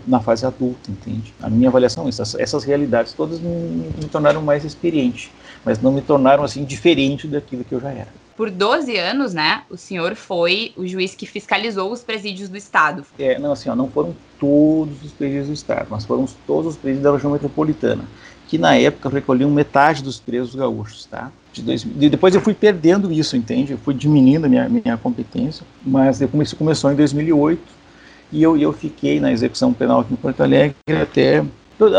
[0.07, 1.35] na fase adulta, entende?
[1.43, 5.31] A minha avaliação é essas, essas realidades todas me, me tornaram mais experiente,
[5.67, 8.09] mas não me tornaram assim diferente daquilo que eu já era.
[8.35, 13.05] Por 12 anos, né, o senhor foi o juiz que fiscalizou os presídios do Estado.
[13.19, 16.77] É, não, assim, ó, não foram todos os presídios do Estado, mas foram todos os
[16.79, 18.05] presídios da região metropolitana,
[18.49, 21.31] que na época recolhiam metade dos presos gaúchos, tá?
[21.53, 23.73] De dois, depois eu fui perdendo isso, entende?
[23.73, 27.61] Eu fui diminuindo a minha, minha competência, mas isso começou em 2008
[28.33, 31.45] e eu, eu fiquei na execução penal aqui em Porto Alegre até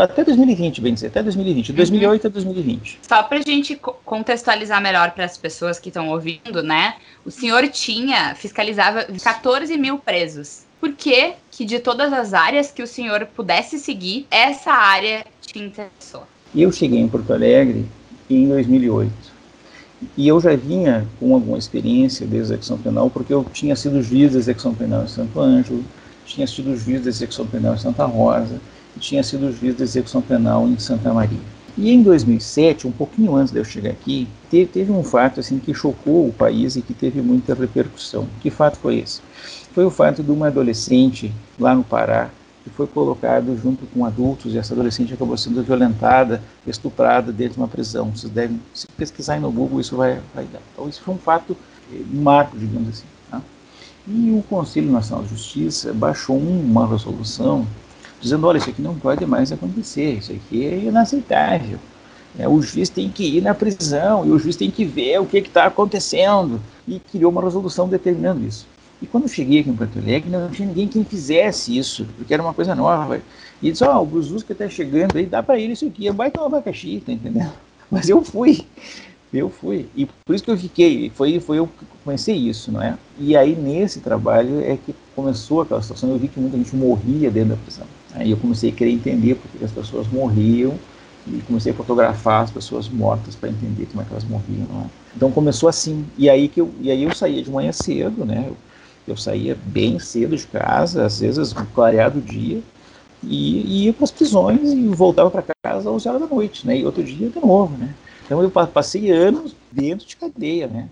[0.02, 2.30] até 2020, bem dizer, até 2020, 2008 uhum.
[2.30, 2.98] a 2020.
[3.02, 6.94] Só para a gente contextualizar melhor para as pessoas que estão ouvindo, né?
[7.22, 10.62] O senhor tinha, fiscalizava 14 mil presos.
[10.80, 15.58] Por que, que de todas as áreas que o senhor pudesse seguir, essa área te
[15.58, 16.26] interessou?
[16.54, 17.84] Eu cheguei em Porto Alegre
[18.30, 19.33] em 2008
[20.16, 24.32] e eu já vinha com alguma experiência de execução penal, porque eu tinha sido juiz
[24.32, 25.84] de execução penal em Santo Ângelo,
[26.24, 28.60] tinha sido juiz de execução penal em Santa Rosa,
[28.96, 31.54] e tinha sido juiz de execução penal em Santa Maria.
[31.76, 35.58] E em 2007, um pouquinho antes de eu chegar aqui, teve, teve um fato assim
[35.58, 38.28] que chocou o país e que teve muita repercussão.
[38.40, 39.20] Que fato foi esse?
[39.72, 42.30] Foi o fato de uma adolescente lá no Pará
[42.64, 47.60] que foi colocado junto com adultos e essa adolescente acabou sendo violentada, estuprada dentro de
[47.60, 48.10] uma prisão.
[48.10, 50.60] Vocês devem, se pesquisar no Google, isso vai, vai dar.
[50.72, 51.54] Então, isso foi um fato
[51.92, 53.04] eh, marco, digamos assim.
[53.30, 53.42] Tá?
[54.08, 57.66] E o Conselho Nacional de Justiça baixou uma resolução
[58.18, 61.78] dizendo, olha, isso aqui não pode mais acontecer, isso aqui é inaceitável.
[62.38, 65.26] É, o juiz tem que ir na prisão e o juiz tem que ver o
[65.26, 66.60] que está acontecendo.
[66.88, 68.66] E criou uma resolução determinando isso.
[69.02, 72.32] E quando eu cheguei aqui em Porto Alegre, não tinha ninguém que fizesse isso, porque
[72.32, 73.20] era uma coisa nova.
[73.62, 76.30] E disse, ó, oh, o Brususca está chegando aí, dá para ele isso aqui, vai
[76.30, 77.52] tomar abacaxi, tá entendendo?
[77.90, 78.64] Mas eu fui,
[79.32, 79.86] eu fui.
[79.94, 82.96] E por isso que eu fiquei, foi, foi eu que comecei isso, não é?
[83.18, 87.30] E aí nesse trabalho é que começou aquela situação, eu vi que muita gente morria
[87.30, 87.86] dentro da prisão.
[88.14, 90.78] Aí eu comecei a querer entender por que as pessoas morriam,
[91.26, 94.66] e comecei a fotografar as pessoas mortas para entender como é que elas morriam.
[94.82, 94.86] É?
[95.16, 96.04] Então começou assim.
[96.18, 98.44] E aí que eu, e aí eu saía de manhã cedo, né?
[98.46, 98.56] Eu,
[99.06, 102.62] eu saía bem cedo de casa, às vezes clareado o dia,
[103.22, 106.78] e, ia para as prisões e voltava para casa às 11 horas da noite, né?
[106.78, 107.94] E outro dia de novo, né?
[108.24, 110.88] Então eu passei anos dentro de cadeia, né?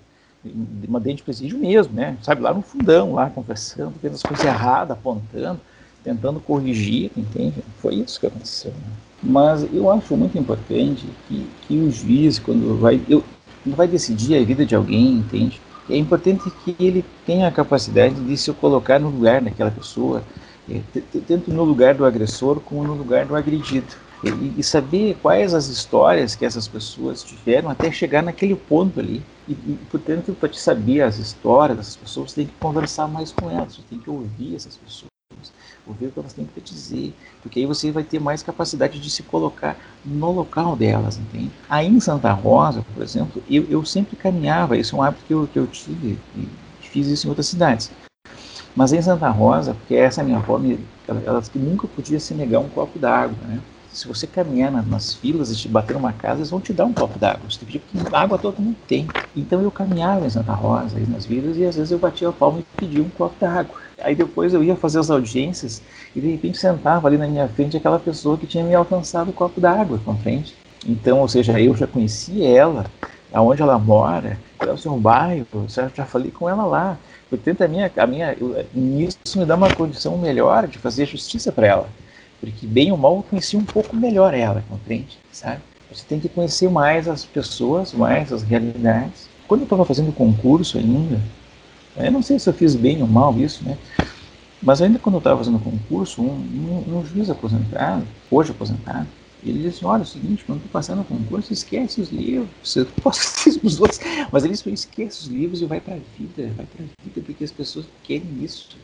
[0.86, 2.16] Uma dentro de presídio mesmo, né?
[2.22, 5.60] Sabe, lá no fundão, lá conversando, vendo as coisas erradas, apontando,
[6.02, 7.62] tentando corrigir, entende?
[7.78, 8.72] Foi isso que aconteceu.
[8.72, 8.92] Né?
[9.22, 13.22] Mas eu acho muito importante que, que o juiz, quando vai, eu,
[13.64, 15.60] vai decidir a vida de alguém, entende?
[15.88, 20.22] É importante que ele tenha a capacidade de se colocar no lugar daquela pessoa,
[20.70, 20.80] é,
[21.26, 23.94] tanto no lugar do agressor como no lugar do agredido.
[24.24, 29.20] e, e, saber quais as histórias que essas pessoas tiveram até chegar naquele ponto ali.
[29.48, 33.32] E, e portanto, para te saber as histórias dessas pessoas, você tem que conversar mais
[33.32, 35.11] com elas, você tem que ouvir essas pessoas,
[35.86, 39.10] ouvir o que elas têm para dizer, porque aí você vai ter mais capacidade de
[39.10, 41.50] se colocar no local delas, entende?
[41.68, 45.34] Aí em Santa Rosa, por exemplo, eu, eu sempre caminhava, isso é um hábito que
[45.34, 46.48] eu, que eu tive, e
[46.80, 47.90] fiz isso em outras cidades.
[48.74, 50.60] Mas em Santa Rosa, porque essa minha avó,
[51.06, 53.60] ela, ela nunca podia se negar um copo d'água, né?
[53.92, 56.86] se você caminhar nas, nas filas e te bater numa casa, eles vão te dar
[56.86, 57.48] um copo d'água.
[57.48, 57.82] Você tem que
[58.14, 59.06] água todo mundo tem.
[59.36, 62.60] Então eu caminhava em Santa Rosa, nas vilas, e às vezes eu batia a palma
[62.60, 63.76] e pedia um copo d'água.
[64.02, 65.82] Aí depois eu ia fazer as audiências
[66.14, 69.32] e de repente sentava ali na minha frente aquela pessoa que tinha me alcançado o
[69.32, 70.54] copo d'água, compreende?
[70.86, 72.86] Então, ou seja, eu já conhecia ela,
[73.32, 76.98] aonde ela mora, qual é o seu bairro, já, já falei com ela lá.
[77.30, 78.36] Portanto, a minha, a minha,
[79.24, 81.88] isso me dá uma condição melhor de fazer justiça para ela
[82.42, 85.16] porque bem ou mal eu conheci um pouco melhor ela, compreende?
[85.30, 85.60] Sabe?
[85.92, 89.28] Você tem que conhecer mais as pessoas, mais as realidades.
[89.46, 91.20] Quando eu estava fazendo concurso ainda,
[91.96, 93.76] eu não sei se eu fiz bem ou mal isso, né?
[94.62, 99.08] Mas ainda quando eu estava fazendo concurso, um, um, um, juiz aposentado, hoje aposentado,
[99.44, 102.84] ele disse, olha, é o seguinte, quando tu passar no concurso, esquece os livros, você
[103.02, 103.98] pode fazer os outros,
[104.30, 107.20] mas ele disse, esquece os livros e vai para a vida, vai para a vida,
[107.26, 108.78] porque as pessoas querem isso.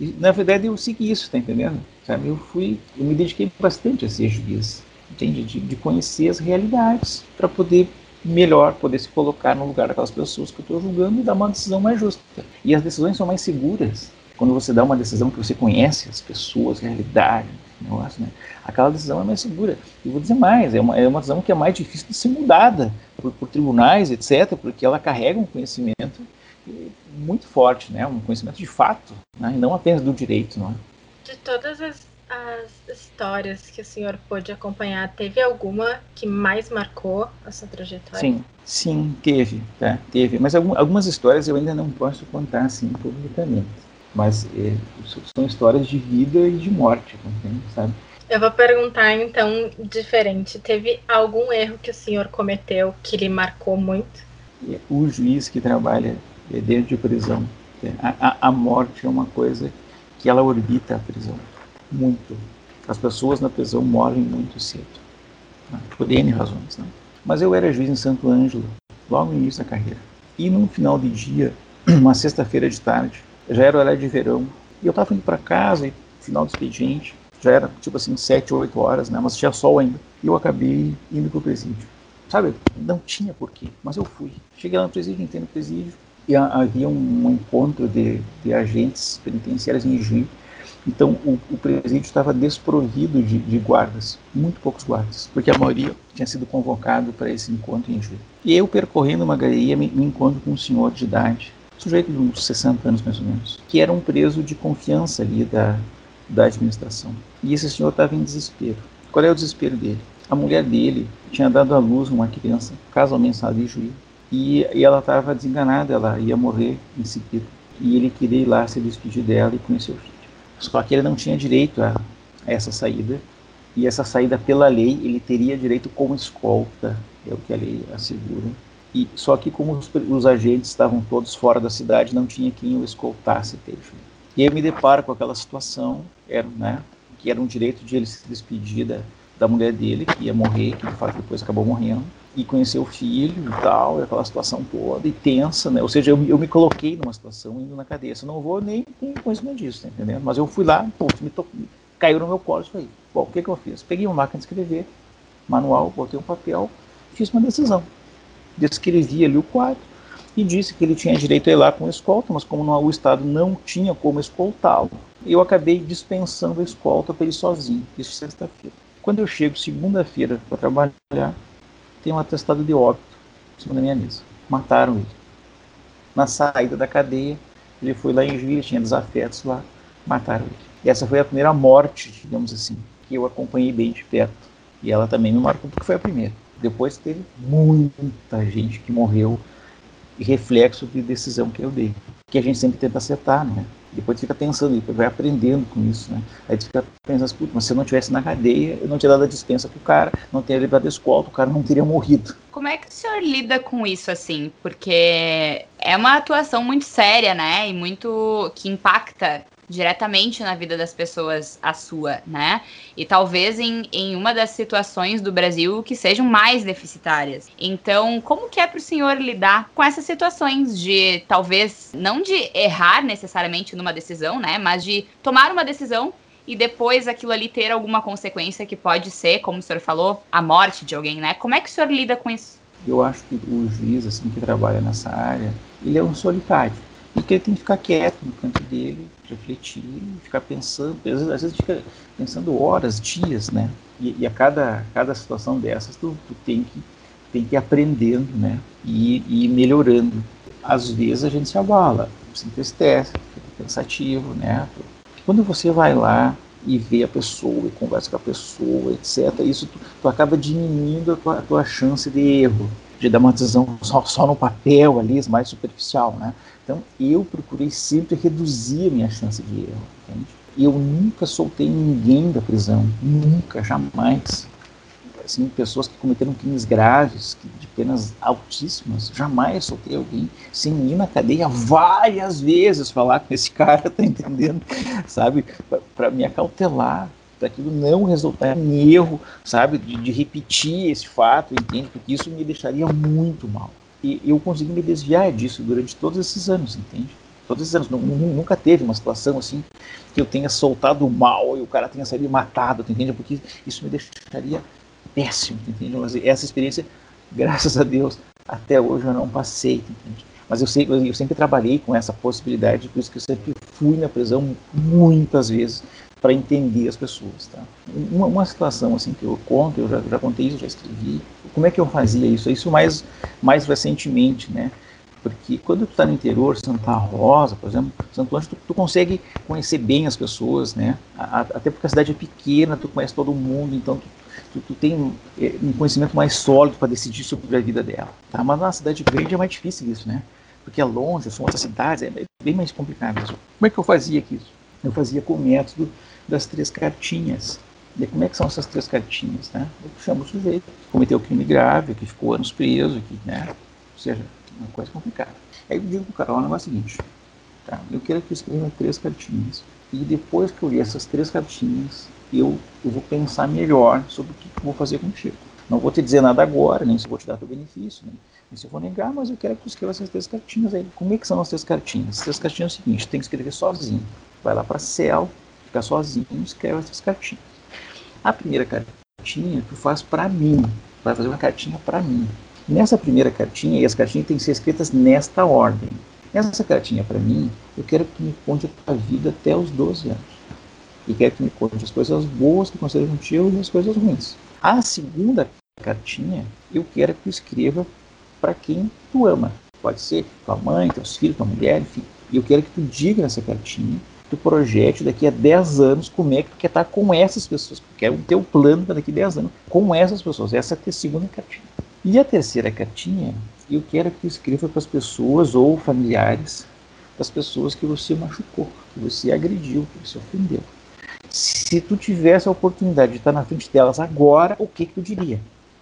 [0.00, 1.78] E, na verdade, eu segui isso, tá entendendo?
[2.04, 2.26] Sabe?
[2.26, 5.44] Eu fui, eu me dediquei bastante a ser juiz, entende?
[5.44, 7.88] De, de conhecer as realidades para poder
[8.24, 11.48] melhor poder se colocar no lugar daquelas pessoas que eu estou julgando e dar uma
[11.48, 12.22] decisão mais justa.
[12.64, 16.20] E as decisões são mais seguras quando você dá uma decisão que você conhece as
[16.20, 17.48] pessoas, a realidade,
[17.80, 18.28] negócio, né?
[18.64, 19.78] Aquela decisão é mais segura.
[20.04, 22.28] E vou dizer mais, é uma, é uma decisão que é mais difícil de ser
[22.28, 26.22] mudada por, por tribunais, etc., porque ela carrega um conhecimento
[27.18, 28.06] muito forte, né?
[28.06, 29.52] Um conhecimento de fato, né?
[29.54, 30.74] E não apenas do direito, não é?
[31.24, 37.28] De todas as, as histórias que o senhor pôde acompanhar, teve alguma que mais marcou
[37.44, 38.20] a sua trajetória?
[38.20, 39.98] Sim, sim, teve, tá?
[40.12, 40.38] Teve.
[40.38, 43.68] Mas algumas histórias eu ainda não posso contar assim publicamente.
[44.14, 44.76] Mas é,
[45.34, 47.16] são histórias de vida e de morte,
[47.74, 47.92] sabe?
[48.28, 50.58] Eu vou perguntar então diferente.
[50.60, 54.24] Teve algum erro que o senhor cometeu que lhe marcou muito?
[54.88, 56.16] O juiz que trabalha
[56.52, 57.44] é dentro de prisão.
[58.00, 59.72] A, a, a, morte é uma coisa
[60.18, 61.34] que ela orbita a prisão
[61.90, 62.36] muito.
[62.88, 64.84] As pessoas na prisão morrem muito cedo,
[65.70, 65.80] né?
[65.96, 66.76] por N razões.
[66.76, 66.84] Né?
[67.24, 68.64] Mas eu era juiz em Santo Ângelo,
[69.08, 69.98] logo no início da carreira.
[70.38, 71.52] E num final de dia,
[71.86, 74.46] uma sexta-feira de tarde, já era hora de verão,
[74.82, 78.52] e eu estava indo para casa, e final do expediente, já era tipo assim, sete,
[78.54, 79.18] oito horas, né?
[79.22, 79.98] mas tinha sol ainda.
[80.22, 81.88] E eu acabei indo para o presídio.
[82.28, 84.30] Sabe, não tinha porquê, mas eu fui.
[84.56, 85.92] Cheguei lá no presídio, entrei no presídio,
[86.28, 90.28] e havia um encontro de, de agentes penitenciários em Juí.
[90.86, 95.92] Então, o, o presídio estava desprovido de, de, guardas, muito poucos guardas, porque a maioria
[96.14, 98.18] tinha sido convocado para esse encontro em Juí.
[98.44, 102.18] E eu, percorrendo uma galeria, me, me encontro com um senhor de idade, sujeito de
[102.18, 105.78] uns 60 anos mais ou menos, que era um preso de confiança ali da,
[106.28, 107.14] da administração.
[107.42, 108.76] E esse senhor estava em desespero.
[109.12, 110.00] Qual é o desespero dele?
[110.30, 113.92] A mulher dele tinha dado à luz uma criança casualmente em Juí,
[114.32, 117.44] e, e ela estava desenganada, ela ia morrer em seguida.
[117.80, 120.19] E ele queria ir lá se despedir dela e conhecer o filho.
[120.60, 121.98] Só que ele não tinha direito a,
[122.46, 123.20] essa saída,
[123.76, 126.96] e essa saída pela lei ele teria direito como escolta,
[127.26, 128.46] é o que a lei assegura.
[128.94, 132.76] E só que como os, os agentes estavam todos fora da cidade, não tinha quem
[132.76, 133.72] o escoltasse até
[134.36, 136.82] E eu me deparo com aquela situação, era, né,
[137.18, 139.00] que era um direito de ele se despedir da,
[139.38, 142.02] da mulher dele, que ia morrer, que de fato depois acabou morrendo,
[142.36, 145.82] e conhecer o filho e tal, e aquela situação toda, e tensa, né?
[145.82, 148.14] Ou seja, eu, eu me coloquei numa situação indo na cadeia.
[148.22, 150.22] Não vou nem com conhecimento disso, tá entendendo?
[150.22, 151.32] Mas eu fui lá, putz, me
[151.98, 152.88] caiu no meu colo isso aí.
[153.12, 153.82] Bom, o que, que eu fiz?
[153.82, 154.86] Peguei uma máquina de escrever,
[155.48, 156.70] manual, botei um papel,
[157.14, 157.82] fiz uma decisão.
[158.56, 159.82] Descrevi ali o quadro
[160.36, 163.24] e disse que ele tinha direito a ir lá com escolta, mas como o Estado
[163.24, 164.90] não tinha como escoltá-lo,
[165.26, 167.86] eu acabei dispensando a escolta para ele sozinho.
[167.98, 168.74] Isso sexta-feira.
[169.02, 171.34] Quando eu chego segunda-feira para trabalhar,
[172.02, 173.04] tem um atestado de óbito
[173.58, 174.22] em cima da minha mesa.
[174.48, 175.06] Mataram ele.
[176.14, 177.38] Na saída da cadeia,
[177.82, 179.62] ele foi lá em Juiz, tinha desafetos lá,
[180.06, 180.56] mataram ele.
[180.84, 182.76] E essa foi a primeira morte, digamos assim,
[183.08, 184.50] que eu acompanhei bem de perto.
[184.82, 186.32] E ela também me marcou porque foi a primeira.
[186.60, 189.38] Depois teve muita gente que morreu
[190.18, 191.94] reflexo de decisão que eu dei.
[192.30, 193.64] Que a gente sempre tenta acertar, né?
[193.92, 196.22] Depois fica pensando, vai aprendendo com isso, né?
[196.48, 199.10] Aí tu fica pensando, putz, mas se eu não tivesse na cadeia, eu não teria
[199.10, 202.36] dado a dispensa pro cara, não teria levado a escolta, o cara não teria morrido.
[202.52, 204.52] Como é que o senhor lida com isso, assim?
[204.62, 207.68] Porque é uma atuação muito séria, né?
[207.68, 212.60] E muito que impacta diretamente na vida das pessoas a sua, né?
[212.96, 217.48] E talvez em, em uma das situações do Brasil que sejam mais deficitárias.
[217.58, 222.50] Então, como que é para o senhor lidar com essas situações de talvez não de
[222.52, 224.58] errar necessariamente numa decisão, né?
[224.58, 226.12] Mas de tomar uma decisão
[226.46, 230.42] e depois aquilo ali ter alguma consequência que pode ser, como o senhor falou, a
[230.42, 231.32] morte de alguém, né?
[231.34, 232.58] Como é que o senhor lida com isso?
[232.88, 235.52] Eu acho que o juiz, assim, que trabalha nessa área,
[235.84, 236.72] ele é um solitário.
[237.12, 239.82] Porque ele tem que ficar quieto no canto dele, refletir,
[240.22, 240.96] ficar pensando.
[240.98, 241.82] Às vezes, às vezes fica
[242.16, 243.68] pensando horas, dias, né?
[244.00, 246.80] E, e, a cada, cada situação dessas, tu, tu tem que
[247.32, 248.58] tem que ir aprendendo, né?
[248.84, 250.22] E, e melhorando.
[250.62, 254.68] Às vezes a gente se abala, se entristece, fica pensativo, né?
[255.24, 256.34] Quando você vai lá
[256.66, 261.12] e vê a pessoa e conversa com a pessoa, etc., isso tu, tu acaba diminuindo
[261.12, 262.68] a tua, a tua, chance de erro,
[262.98, 266.34] de dar uma decisão só, só no papel ali, mais superficial, né?
[266.70, 270.26] Então, eu procurei sempre reduzir a minha chance de erro, entende?
[270.56, 274.46] Eu nunca soltei ninguém da prisão, nunca, jamais.
[275.24, 281.08] Assim, pessoas que cometeram crimes graves, de penas altíssimas, jamais soltei alguém sem ir na
[281.08, 284.62] cadeia várias vezes falar com esse cara, tá entendendo?
[285.08, 285.44] Sabe?
[285.96, 289.76] Para me acautelar, para aquilo não resultar em erro, sabe?
[289.76, 291.88] De, de repetir esse fato, entende?
[291.92, 293.70] Porque isso me deixaria muito mal.
[294.02, 297.08] E eu consegui me desviar disso durante todos esses anos, entende?
[297.46, 297.90] Todos esses anos.
[297.90, 299.62] Nunca teve uma situação assim
[300.14, 303.12] que eu tenha soltado mal e o cara tenha saído matado, entende?
[303.12, 304.62] Porque isso me deixaria
[305.14, 305.96] péssimo, entende?
[305.96, 306.86] Mas essa experiência,
[307.30, 310.24] graças a Deus, até hoje eu não passei, entende?
[310.48, 313.96] Mas eu, sei, eu sempre trabalhei com essa possibilidade, por isso que eu sempre fui
[313.96, 315.84] na prisão muitas vezes
[316.20, 317.46] para entender as pessoas.
[317.50, 317.60] Tá?
[318.10, 321.20] Uma, uma, situação assim que eu conto, eu já, já contei isso, já escrevi.
[321.54, 322.50] Como é que eu fazia isso?
[322.50, 323.04] Isso mais,
[323.42, 324.70] mais recentemente, né?
[325.22, 329.20] Porque quando tu está no interior, Santa Rosa, por exemplo, Santo Anjo, tu, tu consegue
[329.46, 330.96] conhecer bem as pessoas, né?
[331.18, 334.06] A, até porque a cidade é pequena, tu conhece todo mundo, então tu,
[334.54, 338.08] tu, tu tem é, um conhecimento mais sólido para decidir sobre a vida dela.
[338.30, 338.42] Tá?
[338.42, 340.22] Mas na cidade grande é mais difícil isso, né?
[340.64, 342.10] Porque é longe, são outras cidades, é
[342.42, 343.34] bem mais complicado isso.
[343.58, 344.52] Como é que eu fazia isso?
[344.82, 345.90] Eu fazia com o método
[346.30, 347.60] das três cartinhas.
[347.98, 349.50] E como é que são essas três cartinhas?
[349.52, 349.68] Né?
[349.84, 353.48] Eu chamo o sujeito que cometeu o crime grave, que ficou anos preso, que, né?
[353.48, 354.24] ou seja,
[354.58, 355.34] uma coisa complicada.
[355.68, 356.98] Aí eu digo para o cara, o negócio é o seguinte,
[357.66, 357.80] tá?
[357.90, 359.62] eu quero que escreva três cartinhas.
[359.92, 364.34] E depois que eu li essas três cartinhas, eu, eu vou pensar melhor sobre o
[364.36, 365.36] que eu vou fazer contigo.
[365.68, 368.66] Não vou te dizer nada agora, nem se vou te dar teu benefício, nem, se
[368.66, 370.86] eu vou negar, mas eu quero que tu escreva essas três cartinhas aí.
[370.94, 372.18] Como é que são as três cartinhas?
[372.18, 374.02] As três cartinhas é o seguinte, tem que escrever sozinho.
[374.42, 374.80] Vai lá para a
[375.70, 377.44] cel, fica sozinho escreve essas cartinhas.
[378.22, 380.62] A primeira cartinha tu faz para mim,
[381.04, 382.28] vai fazer uma cartinha para mim.
[382.68, 385.88] Nessa primeira cartinha, e as cartinhas têm que ser escritas nesta ordem.
[386.32, 389.70] Nessa cartinha para mim, eu quero que tu me conte a tua vida até os
[389.70, 390.40] 12 anos.
[391.08, 393.96] E quero que tu me conte as coisas boas que aconteceram contigo e as coisas
[393.96, 394.36] ruins.
[394.62, 395.48] A segunda
[395.82, 397.86] cartinha, eu quero que tu escreva
[398.40, 399.52] para quem tu ama.
[399.82, 402.02] Pode ser tua mãe, teus filhos, tua mulher, enfim.
[402.30, 403.98] E eu quero que tu diga nessa cartinha
[404.30, 407.82] tu projete daqui a 10 anos como é que tu quer estar com essas pessoas.
[407.98, 410.54] Quer o teu plano para daqui a 10 anos com essas pessoas.
[410.54, 411.64] Essa é a segunda cartinha.
[412.04, 413.34] E a terceira cartinha,
[413.70, 416.64] eu quero que tu escreva para as pessoas ou familiares
[417.18, 420.60] das pessoas que você machucou, que você agrediu, que você ofendeu.
[421.28, 425.02] Se tu tivesse a oportunidade de estar na frente delas agora, o que, que tu
[425.02, 425.38] diria?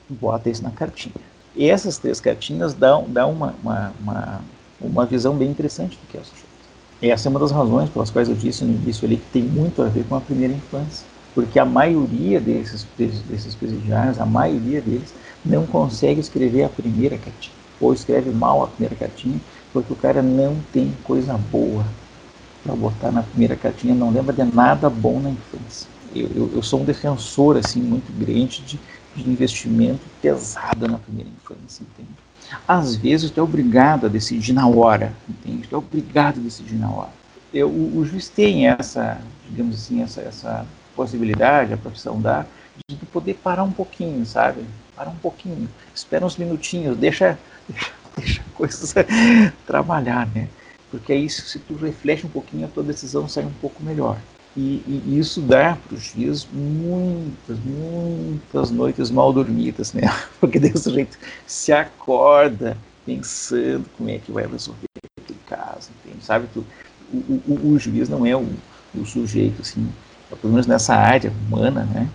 [0.08, 1.14] Bota isso na cartinha.
[1.54, 4.40] E essas três cartinhas dão, dão uma, uma, uma,
[4.80, 6.47] uma visão bem interessante do que é o.
[7.00, 9.82] Essa é uma das razões pelas quais eu disse no início ali que tem muito
[9.82, 11.06] a ver com a primeira infância.
[11.34, 17.56] Porque a maioria desses, desses, presidiários, a maioria deles, não consegue escrever a primeira cartinha.
[17.78, 19.40] Ou escreve mal a primeira cartinha,
[19.72, 21.86] porque o cara não tem coisa boa
[22.64, 25.88] para botar na primeira cartinha, não lembra de nada bom na infância.
[26.12, 28.80] Eu, eu, eu sou um defensor assim muito grande de,
[29.14, 32.27] de investimento pesado na primeira infância, entende?
[32.66, 35.68] Às vezes tu é obrigado a decidir na hora, entende?
[35.68, 37.10] Tu é obrigado a decidir na hora.
[37.52, 42.44] Eu, o, o juiz tem essa, digamos assim, essa, essa possibilidade, a profissão dá,
[42.88, 44.64] de poder parar um pouquinho, sabe?
[44.96, 49.06] Parar um pouquinho, espera uns minutinhos, deixa, deixa, deixa a coisa
[49.66, 50.48] trabalhar, né?
[50.90, 54.18] Porque aí, se tu reflete um pouquinho, a tua decisão sai um pouco melhor.
[54.58, 60.02] E, e isso dá para os dias muitas, muitas noites mal dormidas, né?
[60.40, 64.88] Porque desse jeito se acorda pensando como é que vai resolver
[65.22, 66.24] aquele caso, entende?
[66.24, 66.64] Sabe que o,
[67.46, 68.48] o, o, juiz não é o,
[68.96, 69.88] o sujeito, assim,
[70.40, 72.08] pelo menos nessa área humana, né?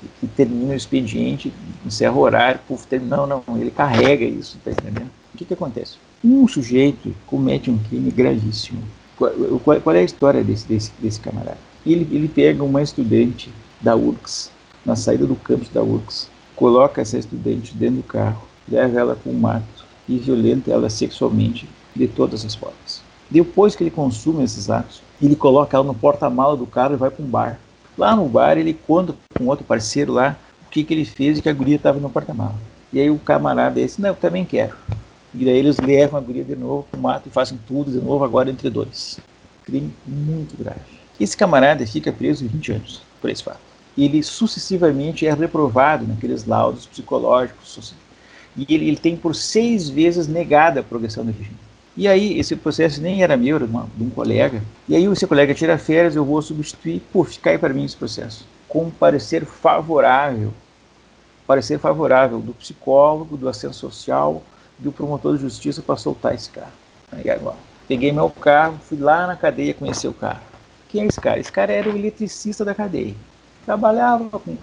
[0.00, 1.52] Que, que termina o expediente,
[1.84, 5.10] encerra o horário, puf, termina, não, não, ele carrega isso, tá entendendo?
[5.34, 5.98] O que que acontece?
[6.24, 8.82] Um sujeito comete um crime gravíssimo,
[9.14, 9.30] qual,
[9.62, 11.71] qual, qual, é a história desse, desse, desse camarada?
[11.84, 14.50] Ele, ele pega uma estudante da URCS,
[14.84, 19.32] na saída do campus da URCS, coloca essa estudante dentro do carro, leva ela para
[19.32, 23.02] um mato e violenta ela sexualmente de todas as formas.
[23.30, 27.10] Depois que ele consome esses atos, ele coloca ela no porta-mala do carro e vai
[27.10, 27.58] para um bar.
[27.96, 31.42] Lá no bar ele conta com outro parceiro lá o que, que ele fez e
[31.42, 32.54] que a guria estava no porta-mala.
[32.92, 34.76] E aí o camarada disse, não, eu também quero.
[35.34, 37.98] E daí eles levam a guria de novo para o mato e fazem tudo de
[37.98, 39.18] novo agora entre dois.
[39.64, 41.01] Crime muito grave.
[41.22, 43.60] Esse camarada fica preso 20 anos por esse fato.
[43.96, 47.94] Ele sucessivamente é reprovado naqueles laudos psicológicos.
[48.56, 51.56] E ele, ele tem por seis vezes negada a progressão do regime.
[51.96, 54.64] E aí, esse processo nem era meu, era de, uma, de um colega.
[54.88, 57.00] E aí, esse colega tira férias, eu vou substituir.
[57.12, 58.44] Pô, fica aí para mim esse processo.
[58.66, 60.52] Com parecer favorável.
[61.46, 64.42] Parecer favorável do psicólogo, do assistente social,
[64.76, 66.72] do promotor de justiça para soltar esse cara.
[67.12, 70.50] Aí agora, peguei meu carro, fui lá na cadeia conhecer o cara.
[70.92, 71.40] Quem é esse cara?
[71.40, 73.14] Esse cara era o eletricista da cadeia.
[73.64, 74.56] Trabalhava com,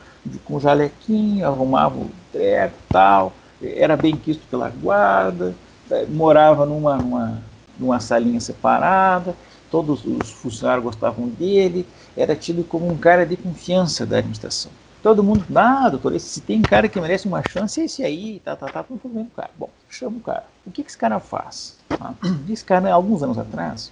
[0.45, 5.55] com jalequinho, arrumava o treco tal, era bem quisto pela guarda,
[5.89, 7.41] é, morava numa, numa,
[7.79, 9.35] numa salinha separada,
[9.71, 14.71] todos os funcionários gostavam dele, era tido como um cara de confiança da administração.
[15.01, 18.55] Todo mundo, ah, doutor, se tem cara que merece uma chance, é esse aí, tá,
[18.55, 19.49] tá, tá, tudo bem o cara.
[19.57, 20.43] Bom, chama o cara.
[20.65, 21.77] O que, que esse cara faz?
[21.99, 22.13] Ah,
[22.49, 23.91] esse cara, alguns anos atrás,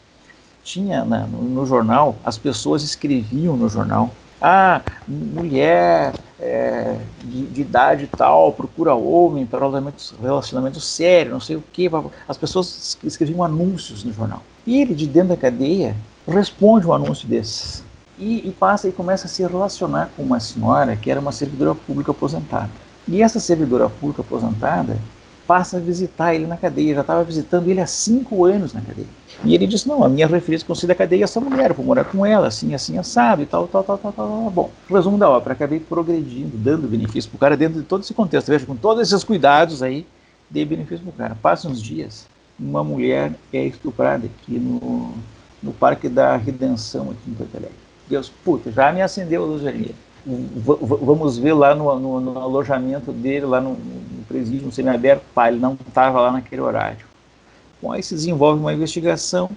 [0.67, 4.11] tinha na, no, no, jornal, as pessoas escreviam no jornal
[4.41, 11.55] ah, mulher é, de, de, idade tal procura homem para relacionamento, relacionamento sério, não sei
[11.55, 11.89] o que.
[12.27, 14.43] As pessoas escreviam anúncios no jornal.
[14.65, 15.95] E ele, de dentro da cadeia,
[16.27, 17.83] responde um anúncio desses.
[18.19, 21.73] E, e passa e começa a se relacionar com uma senhora que era uma servidora
[21.73, 22.69] pública aposentada.
[23.07, 24.97] E essa servidora pública aposentada
[25.47, 26.95] passa a visitar ele na cadeia.
[26.95, 29.07] Já estava visitando ele há cinco anos na cadeia.
[29.43, 32.25] E ele disse: Não, a minha referência considera a cadeia essa mulher, vou morar com
[32.25, 34.51] ela, assim, assim, assado e tal, tal, tal, tal, tal.
[34.51, 38.13] Bom, resumo da obra: acabei progredindo, dando benefício para o cara dentro de todo esse
[38.13, 38.47] contexto.
[38.47, 40.05] Veja, com todos esses cuidados aí,
[40.49, 41.37] dei benefício para o cara.
[41.41, 42.27] Passa uns dias,
[42.59, 45.13] uma mulher é estuprada aqui no,
[45.61, 47.87] no Parque da Redenção, aqui em Porto Alegre.
[48.09, 49.95] Deus, puta, já me acendeu a luz vermelha.
[50.25, 53.77] vamos ver lá no, no, no, alojamento dele, lá no
[54.27, 57.05] presídio, no semiaberto, pá, ele não estava lá naquele horário.
[57.81, 59.49] Bom, aí se desenvolve uma investigação,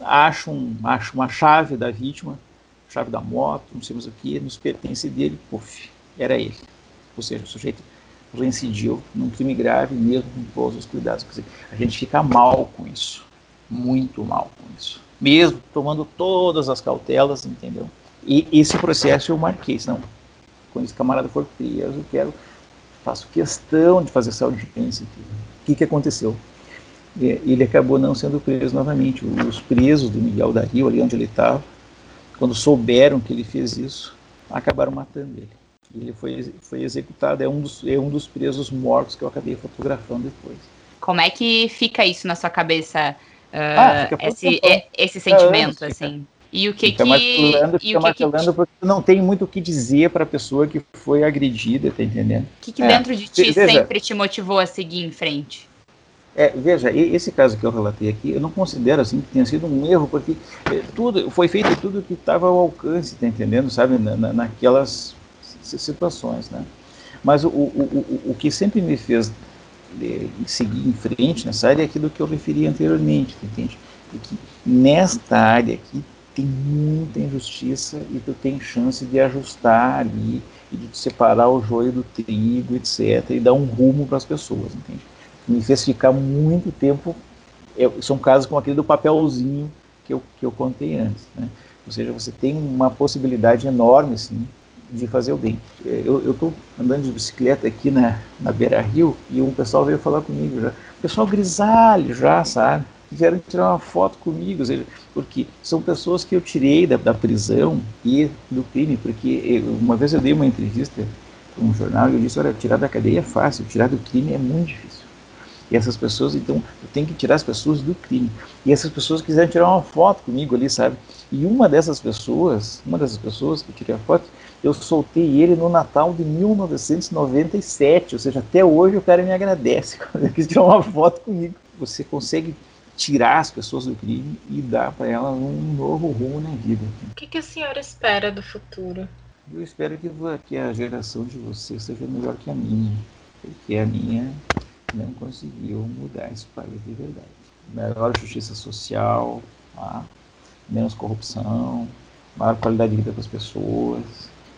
[0.00, 2.38] acha, um, acha uma chave da vítima,
[2.88, 6.56] chave da moto, não sei o que, nos pertence dele, puf, era ele.
[7.16, 7.82] Ou seja, o sujeito
[8.32, 11.24] reincidiu num crime grave, mesmo com todos os cuidados.
[11.28, 13.24] Dizer, a gente fica mal com isso,
[13.68, 15.00] muito mal com isso.
[15.20, 17.90] Mesmo tomando todas as cautelas, entendeu?
[18.24, 20.00] E esse processo eu marquei, não,
[20.72, 22.34] quando esse camarada for preso, eu quero,
[23.08, 25.06] faço questão de fazer essa audiência.
[25.62, 26.36] O que, que aconteceu?
[27.20, 29.24] ele acabou não sendo preso novamente.
[29.24, 31.62] Os presos do Miguel da Rio, ali onde ele estava,
[32.38, 34.16] quando souberam que ele fez isso,
[34.48, 35.48] acabaram matando ele.
[35.92, 39.56] Ele foi, foi executado, é um, dos, é um dos presos mortos que eu acabei
[39.56, 40.58] fotografando depois.
[41.00, 43.16] Como é que fica isso na sua cabeça,
[43.52, 46.24] uh, ah, esse, é, esse sentimento, é, assim?
[46.52, 47.08] E o que fica que...
[47.08, 48.52] Martelando, fica martelando que...
[48.52, 52.44] porque não tem muito o que dizer para a pessoa que foi agredida, tá entendendo?
[52.44, 52.88] O que, que é.
[52.88, 55.68] dentro de ti Veja, sempre te motivou a seguir em frente?
[56.34, 59.66] É, veja, esse caso que eu relatei aqui, eu não considero assim que tenha sido
[59.66, 60.36] um erro, porque
[60.72, 65.14] é, tudo foi feito tudo que estava ao alcance, tá entendendo, sabe, na, naquelas
[65.62, 66.64] situações, né?
[67.24, 69.32] Mas o, o, o, o que sempre me fez
[70.00, 73.76] é, seguir em frente nessa área é aquilo que eu referi anteriormente, entende?
[74.10, 76.04] Porque nesta área aqui
[76.38, 81.90] tem muita injustiça e tu tem chance de ajustar ali e de separar o joio
[81.90, 85.02] do trigo, etc, e dar um rumo para as pessoas, entende?
[85.48, 87.16] me fez ficar muito tempo.
[87.76, 89.70] Eu, são casos como aquele do papelzinho
[90.04, 91.26] que eu, que eu contei antes.
[91.34, 91.48] Né?
[91.86, 94.46] Ou seja, você tem uma possibilidade enorme assim,
[94.92, 95.58] de fazer o bem.
[95.84, 100.20] Eu estou andando de bicicleta aqui na, na Beira Rio e um pessoal veio falar
[100.20, 100.72] comigo já.
[101.00, 102.84] Pessoal grisalho já, sabe?
[103.10, 104.84] Vieram tirar uma foto comigo, seja,
[105.14, 109.96] porque são pessoas que eu tirei da, da prisão e do crime, porque eu, uma
[109.96, 111.06] vez eu dei uma entrevista
[111.54, 114.34] para um jornal e eu disse, olha, tirar da cadeia é fácil, tirar do crime
[114.34, 115.08] é muito difícil.
[115.70, 118.30] E essas pessoas, então, eu tenho que tirar as pessoas do crime.
[118.64, 120.96] E essas pessoas quiseram tirar uma foto comigo ali, sabe?
[121.30, 124.24] E uma dessas pessoas, uma dessas pessoas que tirei a foto,
[124.62, 129.98] eu soltei ele no Natal de 1997, ou seja, até hoje o cara me agradece
[130.10, 131.54] quando ele quis tirar uma foto comigo.
[131.78, 132.54] Você consegue
[132.98, 136.84] tirar as pessoas do crime e dar para elas um novo rumo na vida.
[137.12, 139.08] O que, que a senhora espera do futuro?
[139.54, 140.10] Eu espero que,
[140.46, 142.92] que a geração de vocês seja melhor que a minha,
[143.40, 144.30] porque a minha
[144.92, 147.28] não conseguiu mudar esse país de verdade.
[147.72, 149.42] Melhor justiça social,
[149.76, 150.04] tá?
[150.68, 151.86] menos corrupção,
[152.36, 154.02] maior qualidade de vida para as pessoas,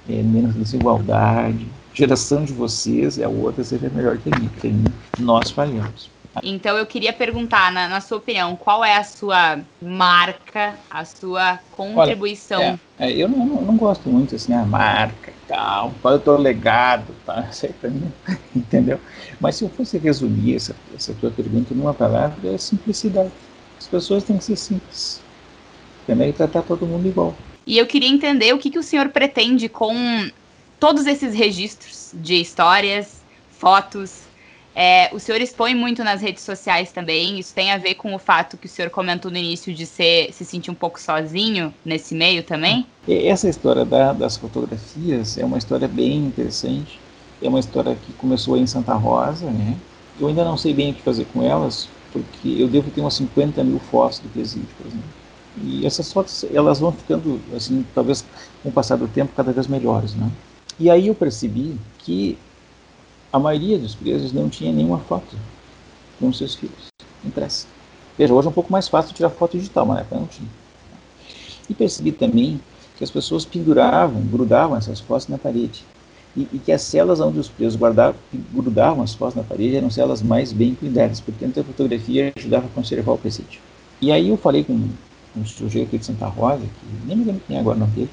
[0.09, 1.69] é, menos desigualdade.
[1.93, 4.73] Geração de vocês é a outra seja melhor que a minha, porque
[5.19, 6.11] nós falhamos.
[6.43, 11.59] Então eu queria perguntar, na, na, sua opinião, qual é a sua marca, a sua
[11.73, 12.61] contribuição?
[12.61, 16.17] Olha, é, é, eu não, não, gosto muito assim, a marca e tal, qual é
[16.17, 17.49] o teu legado, tá?
[17.85, 18.13] Mim,
[18.55, 19.01] entendeu?
[19.41, 23.33] Mas se eu fosse resumir essa, essa tua pergunta numa palavra, é simplicidade.
[23.79, 25.21] As pessoas têm que ser simples?
[26.09, 27.35] E tratar todo mundo igual.
[27.65, 29.95] E eu queria entender o que, que o senhor pretende com
[30.81, 34.23] todos esses registros de histórias, fotos,
[34.75, 37.39] é, o senhor expõe muito nas redes sociais também.
[37.39, 40.33] Isso tem a ver com o fato que o senhor comentou no início de ser,
[40.33, 42.87] se sentir um pouco sozinho nesse meio também?
[43.09, 47.01] Essa história da, das fotografias é uma história bem interessante.
[47.43, 49.77] É uma história que começou em Santa Rosa, né?
[50.19, 53.15] Eu ainda não sei bem o que fazer com elas, porque eu devo ter umas
[53.15, 55.09] 50 mil fotos do presídio, por exemplo.
[55.63, 58.25] E essas fotos, elas vão ficando, assim, talvez
[58.63, 60.31] com o passar do tempo, cada vez melhores, né?
[60.79, 62.39] E aí eu percebi que
[63.33, 65.37] a maioria dos presos não tinha nenhuma foto
[66.19, 66.91] com seus filhos
[67.25, 67.67] impressa.
[68.17, 70.49] Veja, hoje é um pouco mais fácil tirar foto digital, mas na época não tinha.
[71.69, 72.61] E percebi também
[72.97, 75.85] que as pessoas penduravam, grudavam essas fotos na parede.
[76.37, 78.21] E, e, que as celas onde os presos guardavam,
[78.53, 82.71] grudavam as fotos na parede eram celas mais bem cuidadas, porque a fotografia ajudava a
[82.71, 83.61] conservar o presídio.
[84.01, 84.89] E aí eu falei com
[85.37, 88.11] um sujeito aqui de Santa Rosa, que nem me lembro quem é agora não teve,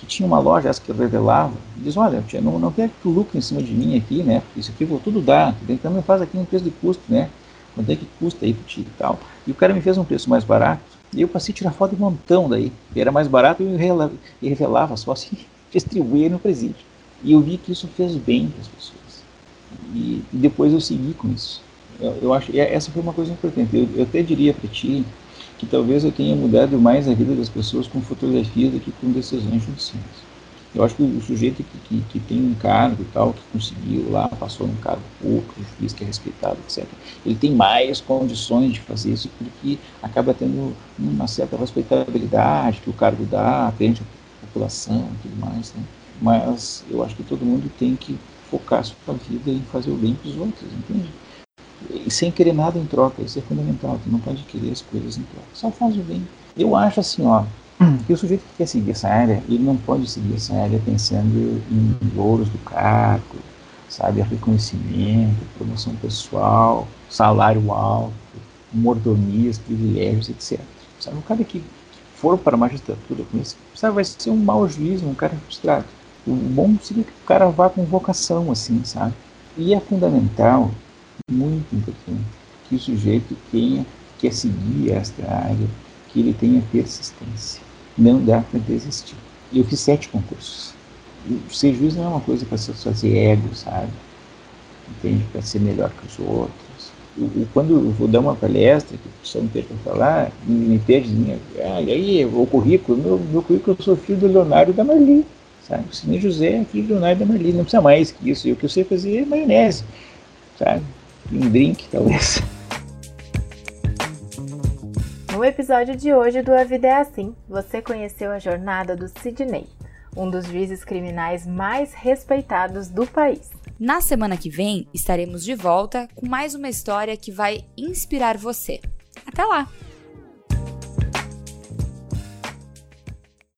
[0.00, 3.02] que tinha uma loja essa que eu revelava, diz, olha, tia, não, não quero que
[3.02, 5.92] tu lucre em cima de mim aqui, né, porque isso aqui vou tudo dar, então
[5.92, 7.28] me faz aqui um preço de custo, né,
[7.74, 9.20] quanto é que custa aí pro ti e tal.
[9.46, 10.80] E o cara me fez um preço mais barato,
[11.12, 14.96] e eu passei a tirar foto de montão daí, era mais barato e eu revelava
[14.96, 15.36] só assim,
[15.70, 16.90] distribuía no presídio.
[17.22, 19.22] E eu vi que isso fez bem para as pessoas.
[19.94, 21.60] E, e, depois eu segui com isso.
[22.00, 23.76] Eu, eu acho, essa foi uma coisa importante.
[23.76, 25.04] Eu, eu até diria para ti
[25.60, 29.12] que talvez eu tenha mudado mais a vida das pessoas com fotografias do que com
[29.12, 30.30] decisões judiciais.
[30.74, 34.10] Eu acho que o sujeito que, que, que, tem um cargo e tal, que conseguiu
[34.10, 36.86] lá, passou num cargo público, juiz que é respeitado, etc.,
[37.26, 42.94] ele tem mais condições de fazer isso porque acaba tendo uma certa respeitabilidade que o
[42.94, 45.74] cargo dá, atende a população e tudo mais.
[45.74, 45.82] Né?
[46.22, 48.16] Mas eu acho que todo mundo tem que
[48.50, 51.10] focar sua vida em fazer o bem para os outros, entende?
[52.08, 53.22] Sem querer nada em troca.
[53.22, 53.98] Isso é fundamental.
[54.02, 55.46] Tu não pode querer as coisas em troca.
[55.52, 56.26] Só faz o bem.
[56.56, 57.44] Eu acho assim, ó,
[58.06, 61.62] que o sujeito que quer seguir essa área, ele não pode seguir essa área pensando
[61.70, 63.36] em louros do cargo,
[63.88, 68.12] sabe, reconhecimento, promoção pessoal, salário alto,
[68.72, 70.60] mordomias, privilégios, etc.
[70.98, 71.62] Sabe, um cara que
[72.14, 75.86] for para a magistratura com isso, sabe, vai ser um mau juiz, um cara frustrado.
[76.26, 79.14] O bom seria que o cara vá com vocação, assim, sabe?
[79.56, 80.70] E é fundamental
[81.30, 82.24] muito importante
[82.68, 83.84] que o sujeito tenha,
[84.18, 85.66] que seguir esta área,
[86.08, 87.62] que ele tenha persistência.
[87.96, 89.16] Não dá para desistir.
[89.52, 90.72] Eu fiz sete concursos.
[91.50, 93.90] Ser juiz não é uma coisa para fazer ego, sabe?
[94.88, 95.24] Entende?
[95.32, 96.92] Para ser melhor que os outros.
[97.52, 101.10] Quando eu vou dar uma palestra, que o pessoal me para falar, me pede,
[101.58, 105.26] ah, e aí, o currículo, meu, meu currículo, eu sou filho do Leonardo da Marli,
[105.66, 105.84] sabe?
[105.90, 108.46] O Cine José é filho do Leonardo da Marli, não precisa mais que isso.
[108.48, 109.84] E o que eu sei fazer é maionese,
[110.58, 110.82] sabe?
[111.32, 112.40] Um drink, talvez.
[115.32, 119.66] No episódio de hoje do A Vida é Assim, você conheceu a jornada do Sidney,
[120.16, 123.50] um dos juízes criminais mais respeitados do país.
[123.78, 128.80] Na semana que vem, estaremos de volta com mais uma história que vai inspirar você.
[129.26, 129.68] Até lá!